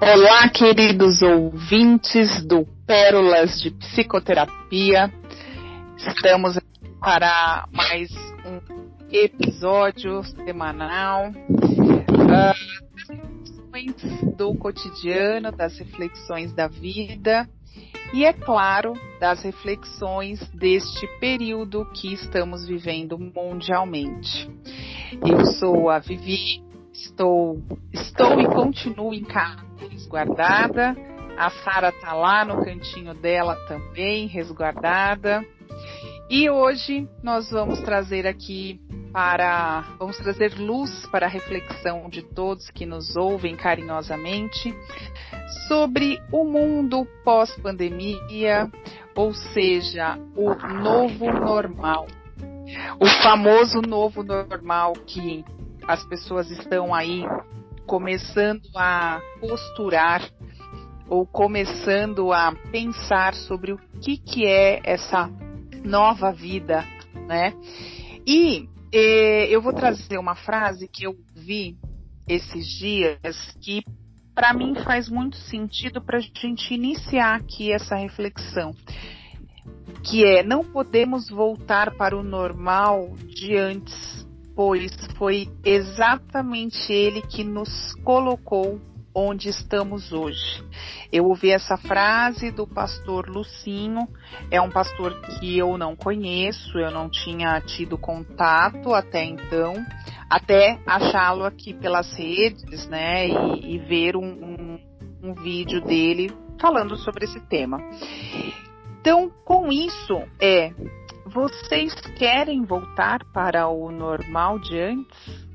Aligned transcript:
Olá, 0.00 0.48
queridos 0.48 1.20
ouvintes 1.22 2.46
do 2.46 2.64
Pérolas 2.86 3.60
de 3.60 3.72
Psicoterapia. 3.72 5.12
Estamos 5.96 6.56
para 7.00 7.66
mais 7.72 8.08
um 8.46 8.60
episódio 9.10 10.22
semanal 10.22 11.30
uh, 11.30 12.54
do 14.36 14.54
cotidiano, 14.54 15.50
das 15.50 15.76
reflexões 15.80 16.52
da 16.52 16.68
vida 16.68 17.48
e, 18.14 18.24
é 18.24 18.32
claro, 18.32 18.92
das 19.18 19.42
reflexões 19.42 20.38
deste 20.50 21.08
período 21.18 21.84
que 21.92 22.14
estamos 22.14 22.64
vivendo 22.68 23.18
mundialmente. 23.18 24.48
Eu 25.26 25.44
sou 25.44 25.90
a 25.90 25.98
Vivi, 25.98 26.62
estou, 26.92 27.60
estou 27.92 28.40
e 28.40 28.46
continuo 28.46 29.12
em 29.12 29.24
casa 29.24 29.67
resguardada. 29.86 30.96
A 31.36 31.50
Sara 31.50 31.92
tá 31.92 32.12
lá 32.12 32.44
no 32.44 32.64
cantinho 32.64 33.14
dela 33.14 33.54
também, 33.68 34.26
resguardada. 34.26 35.44
E 36.28 36.50
hoje 36.50 37.08
nós 37.22 37.50
vamos 37.50 37.80
trazer 37.80 38.26
aqui 38.26 38.80
para 39.12 39.96
vamos 39.98 40.18
trazer 40.18 40.58
luz 40.58 41.06
para 41.06 41.26
a 41.26 41.28
reflexão 41.28 42.08
de 42.10 42.22
todos 42.22 42.70
que 42.70 42.84
nos 42.84 43.16
ouvem 43.16 43.56
carinhosamente 43.56 44.74
sobre 45.66 46.20
o 46.30 46.44
mundo 46.44 47.06
pós-pandemia, 47.24 48.70
ou 49.14 49.32
seja, 49.32 50.18
o 50.36 50.54
novo 50.54 51.32
normal. 51.32 52.06
O 53.00 53.06
famoso 53.22 53.80
novo 53.80 54.22
normal 54.22 54.92
que 55.06 55.44
as 55.86 56.04
pessoas 56.04 56.50
estão 56.50 56.94
aí 56.94 57.24
começando 57.88 58.68
a 58.76 59.18
posturar 59.40 60.22
ou 61.08 61.26
começando 61.26 62.34
a 62.34 62.54
pensar 62.70 63.32
sobre 63.32 63.72
o 63.72 63.78
que, 64.02 64.18
que 64.18 64.46
é 64.46 64.78
essa 64.84 65.30
nova 65.82 66.30
vida, 66.30 66.84
né? 67.26 67.54
E 68.26 68.68
eh, 68.92 69.46
eu 69.48 69.62
vou 69.62 69.72
trazer 69.72 70.18
uma 70.18 70.34
frase 70.34 70.86
que 70.86 71.04
eu 71.04 71.16
vi 71.34 71.78
esses 72.28 72.66
dias 72.78 73.56
que 73.62 73.82
para 74.34 74.52
mim 74.52 74.74
faz 74.84 75.08
muito 75.08 75.36
sentido 75.36 76.02
para 76.02 76.18
a 76.18 76.20
gente 76.20 76.74
iniciar 76.74 77.36
aqui 77.36 77.72
essa 77.72 77.96
reflexão, 77.96 78.74
que 80.04 80.26
é 80.26 80.42
não 80.42 80.62
podemos 80.62 81.30
voltar 81.30 81.96
para 81.96 82.14
o 82.14 82.22
normal 82.22 83.14
de 83.26 83.56
antes 83.56 84.17
pois 84.58 84.90
foi 85.16 85.48
exatamente 85.64 86.92
ele 86.92 87.22
que 87.22 87.44
nos 87.44 87.94
colocou 88.02 88.80
onde 89.14 89.48
estamos 89.48 90.12
hoje. 90.12 90.64
Eu 91.12 91.26
ouvi 91.26 91.52
essa 91.52 91.76
frase 91.76 92.50
do 92.50 92.66
pastor 92.66 93.28
Lucinho, 93.28 94.08
é 94.50 94.60
um 94.60 94.68
pastor 94.68 95.14
que 95.20 95.56
eu 95.56 95.78
não 95.78 95.94
conheço, 95.94 96.76
eu 96.76 96.90
não 96.90 97.08
tinha 97.08 97.60
tido 97.60 97.96
contato 97.96 98.92
até 98.94 99.24
então, 99.24 99.74
até 100.28 100.80
achá-lo 100.84 101.44
aqui 101.44 101.72
pelas 101.72 102.12
redes, 102.14 102.88
né, 102.88 103.28
e, 103.28 103.76
e 103.76 103.78
ver 103.78 104.16
um, 104.16 104.24
um, 104.24 104.80
um 105.22 105.34
vídeo 105.34 105.80
dele 105.82 106.32
falando 106.60 106.96
sobre 106.96 107.26
esse 107.26 107.38
tema. 107.46 107.78
Então, 109.00 109.30
com 109.44 109.70
isso, 109.70 110.20
é 110.40 110.72
vocês 111.28 111.94
querem 112.16 112.64
voltar 112.64 113.22
para 113.32 113.68
o 113.68 113.90
normal 113.92 114.58
de 114.58 114.80
antes? 114.80 115.48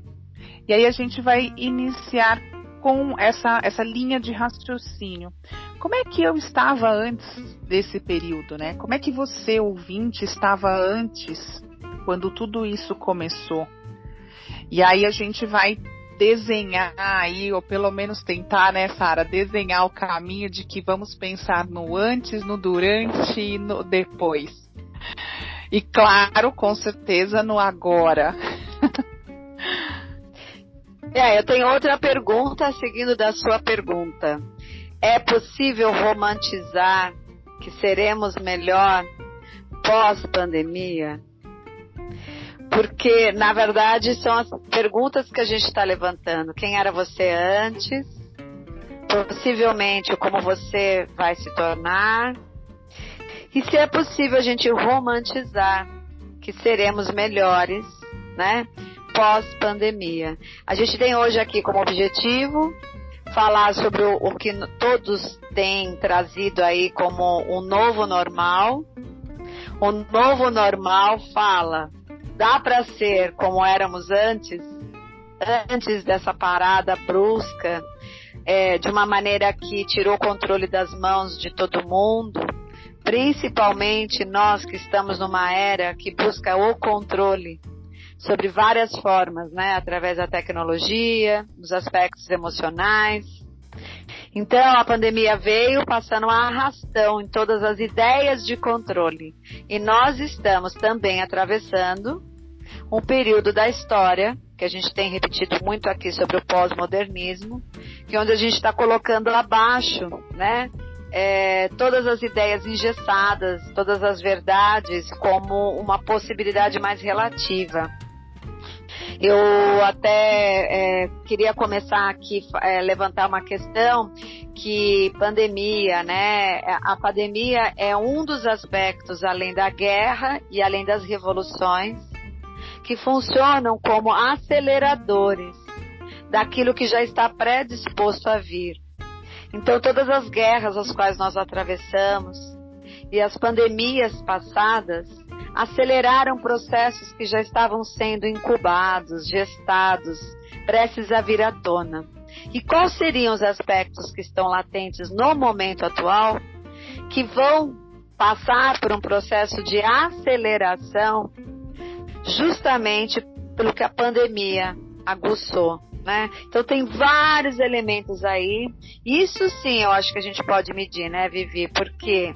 E 0.66 0.72
aí 0.72 0.86
a 0.86 0.90
gente 0.90 1.20
vai 1.20 1.52
iniciar 1.56 2.40
com 2.80 3.18
essa, 3.18 3.60
essa 3.62 3.82
linha 3.82 4.20
de 4.20 4.32
raciocínio. 4.32 5.32
Como 5.80 5.94
é 5.94 6.04
que 6.04 6.22
eu 6.22 6.36
estava 6.36 6.90
antes 6.90 7.56
desse 7.66 7.98
período, 7.98 8.56
né? 8.56 8.74
Como 8.74 8.94
é 8.94 8.98
que 8.98 9.10
você, 9.10 9.58
ouvinte, 9.58 10.24
estava 10.24 10.68
antes, 10.74 11.62
quando 12.04 12.30
tudo 12.30 12.64
isso 12.64 12.94
começou? 12.94 13.66
E 14.70 14.82
aí 14.82 15.04
a 15.04 15.10
gente 15.10 15.44
vai 15.44 15.76
desenhar 16.18 16.94
aí, 16.96 17.52
ou 17.52 17.60
pelo 17.60 17.90
menos 17.90 18.22
tentar, 18.22 18.72
né, 18.72 18.88
Sara, 18.88 19.24
desenhar 19.24 19.84
o 19.84 19.90
caminho 19.90 20.48
de 20.48 20.64
que 20.64 20.80
vamos 20.80 21.14
pensar 21.14 21.66
no 21.66 21.96
antes, 21.96 22.44
no 22.44 22.56
durante 22.56 23.40
e 23.40 23.58
no 23.58 23.82
depois. 23.82 24.63
E 25.74 25.80
claro, 25.80 26.52
com 26.52 26.72
certeza 26.72 27.42
no 27.42 27.58
agora. 27.58 28.32
é, 31.12 31.36
eu 31.36 31.44
tenho 31.44 31.66
outra 31.66 31.98
pergunta 31.98 32.70
seguindo 32.74 33.16
da 33.16 33.32
sua 33.32 33.58
pergunta. 33.58 34.40
É 35.02 35.18
possível 35.18 35.90
romantizar 35.92 37.12
que 37.60 37.72
seremos 37.80 38.36
melhor 38.36 39.04
pós-pandemia? 39.84 41.18
Porque, 42.70 43.32
na 43.32 43.52
verdade, 43.52 44.14
são 44.22 44.32
as 44.32 44.48
perguntas 44.70 45.28
que 45.28 45.40
a 45.40 45.44
gente 45.44 45.64
está 45.64 45.82
levantando. 45.82 46.54
Quem 46.54 46.78
era 46.78 46.92
você 46.92 47.30
antes? 47.30 48.06
Possivelmente, 49.08 50.16
como 50.18 50.40
você 50.40 51.08
vai 51.16 51.34
se 51.34 51.52
tornar? 51.56 52.43
E 53.54 53.62
se 53.62 53.76
é 53.76 53.86
possível 53.86 54.36
a 54.36 54.42
gente 54.42 54.68
romantizar 54.68 55.88
que 56.42 56.52
seremos 56.54 57.08
melhores, 57.12 57.86
né? 58.36 58.66
Pós-pandemia. 59.14 60.36
A 60.66 60.74
gente 60.74 60.98
tem 60.98 61.14
hoje 61.14 61.38
aqui 61.38 61.62
como 61.62 61.80
objetivo 61.80 62.74
falar 63.32 63.72
sobre 63.74 64.02
o, 64.02 64.16
o 64.16 64.34
que 64.36 64.52
todos 64.80 65.38
têm 65.54 65.94
trazido 65.96 66.64
aí 66.64 66.90
como 66.90 67.42
um 67.42 67.60
novo 67.60 68.08
normal. 68.08 68.84
O 69.80 69.92
novo 69.92 70.50
normal 70.50 71.20
fala, 71.32 71.90
dá 72.36 72.58
para 72.58 72.82
ser 72.82 73.34
como 73.34 73.64
éramos 73.64 74.10
antes, 74.10 74.60
antes 75.70 76.02
dessa 76.02 76.34
parada 76.34 76.96
brusca, 77.06 77.80
é, 78.44 78.78
de 78.78 78.88
uma 78.88 79.06
maneira 79.06 79.52
que 79.52 79.86
tirou 79.86 80.14
o 80.16 80.18
controle 80.18 80.66
das 80.66 80.92
mãos 80.98 81.38
de 81.38 81.54
todo 81.54 81.86
mundo 81.86 82.63
principalmente 83.04 84.24
nós 84.24 84.64
que 84.64 84.76
estamos 84.76 85.18
numa 85.18 85.52
era 85.52 85.94
que 85.94 86.10
busca 86.10 86.56
o 86.56 86.74
controle 86.76 87.60
sobre 88.18 88.48
várias 88.48 88.90
formas, 89.00 89.52
né, 89.52 89.74
através 89.74 90.16
da 90.16 90.26
tecnologia, 90.26 91.44
dos 91.56 91.70
aspectos 91.70 92.28
emocionais. 92.30 93.26
Então 94.34 94.64
a 94.76 94.84
pandemia 94.84 95.36
veio 95.36 95.84
passando 95.84 96.28
a 96.28 96.48
arrastão 96.48 97.20
em 97.20 97.28
todas 97.28 97.62
as 97.62 97.78
ideias 97.78 98.44
de 98.46 98.56
controle. 98.56 99.34
E 99.68 99.78
nós 99.78 100.18
estamos 100.18 100.72
também 100.72 101.22
atravessando 101.22 102.22
um 102.90 103.00
período 103.00 103.52
da 103.52 103.68
história 103.68 104.36
que 104.56 104.64
a 104.64 104.68
gente 104.68 104.92
tem 104.94 105.10
repetido 105.10 105.58
muito 105.62 105.88
aqui 105.88 106.10
sobre 106.12 106.36
o 106.36 106.46
pós-modernismo, 106.46 107.60
que 108.08 108.16
é 108.16 108.20
onde 108.20 108.32
a 108.32 108.36
gente 108.36 108.54
está 108.54 108.72
colocando 108.72 109.28
abaixo, 109.28 110.08
né, 110.32 110.70
é, 111.16 111.68
todas 111.78 112.08
as 112.08 112.20
ideias 112.22 112.66
engessadas, 112.66 113.62
todas 113.72 114.02
as 114.02 114.20
verdades 114.20 115.08
como 115.18 115.78
uma 115.78 115.96
possibilidade 116.02 116.80
mais 116.80 117.00
relativa. 117.00 117.88
Eu 119.20 119.84
até 119.84 121.04
é, 121.04 121.08
queria 121.24 121.54
começar 121.54 122.10
aqui 122.10 122.40
é, 122.60 122.80
levantar 122.80 123.28
uma 123.28 123.44
questão 123.44 124.12
que 124.56 125.12
pandemia, 125.16 126.02
né? 126.02 126.60
A 126.84 126.96
pandemia 126.96 127.72
é 127.76 127.96
um 127.96 128.24
dos 128.24 128.44
aspectos 128.44 129.22
além 129.22 129.54
da 129.54 129.70
guerra 129.70 130.40
e 130.50 130.60
além 130.60 130.84
das 130.84 131.04
revoluções 131.04 131.96
que 132.82 132.96
funcionam 132.96 133.78
como 133.78 134.12
aceleradores 134.12 135.56
daquilo 136.28 136.74
que 136.74 136.88
já 136.88 137.04
está 137.04 137.28
predisposto 137.28 138.28
a 138.28 138.38
vir. 138.38 138.83
Então, 139.54 139.80
todas 139.80 140.08
as 140.08 140.28
guerras 140.28 140.76
as 140.76 140.90
quais 140.90 141.16
nós 141.16 141.36
atravessamos 141.36 142.36
e 143.10 143.20
as 143.20 143.36
pandemias 143.38 144.20
passadas 144.22 145.08
aceleraram 145.54 146.36
processos 146.38 147.12
que 147.12 147.24
já 147.24 147.40
estavam 147.40 147.84
sendo 147.84 148.26
incubados, 148.26 149.28
gestados, 149.28 150.18
prestes 150.66 151.12
a 151.12 151.20
vir 151.20 151.40
à 151.40 151.52
tona. 151.52 152.04
E 152.52 152.60
quais 152.60 152.94
seriam 152.98 153.32
os 153.32 153.42
aspectos 153.42 154.10
que 154.10 154.20
estão 154.20 154.48
latentes 154.48 155.08
no 155.14 155.36
momento 155.36 155.86
atual 155.86 156.40
que 157.10 157.22
vão 157.22 157.76
passar 158.18 158.80
por 158.80 158.90
um 158.90 159.00
processo 159.00 159.62
de 159.62 159.80
aceleração 159.80 161.30
justamente 162.24 163.24
pelo 163.56 163.72
que 163.72 163.84
a 163.84 163.88
pandemia 163.88 164.74
aguçou? 165.06 165.93
Né? 166.04 166.30
Então 166.46 166.62
tem 166.62 166.84
vários 166.84 167.58
elementos 167.58 168.24
aí. 168.24 168.68
Isso 169.04 169.48
sim, 169.62 169.82
eu 169.82 169.90
acho 169.90 170.12
que 170.12 170.18
a 170.18 170.22
gente 170.22 170.44
pode 170.44 170.72
medir, 170.72 171.08
né, 171.08 171.28
Vivi? 171.28 171.68
Porque 171.68 172.34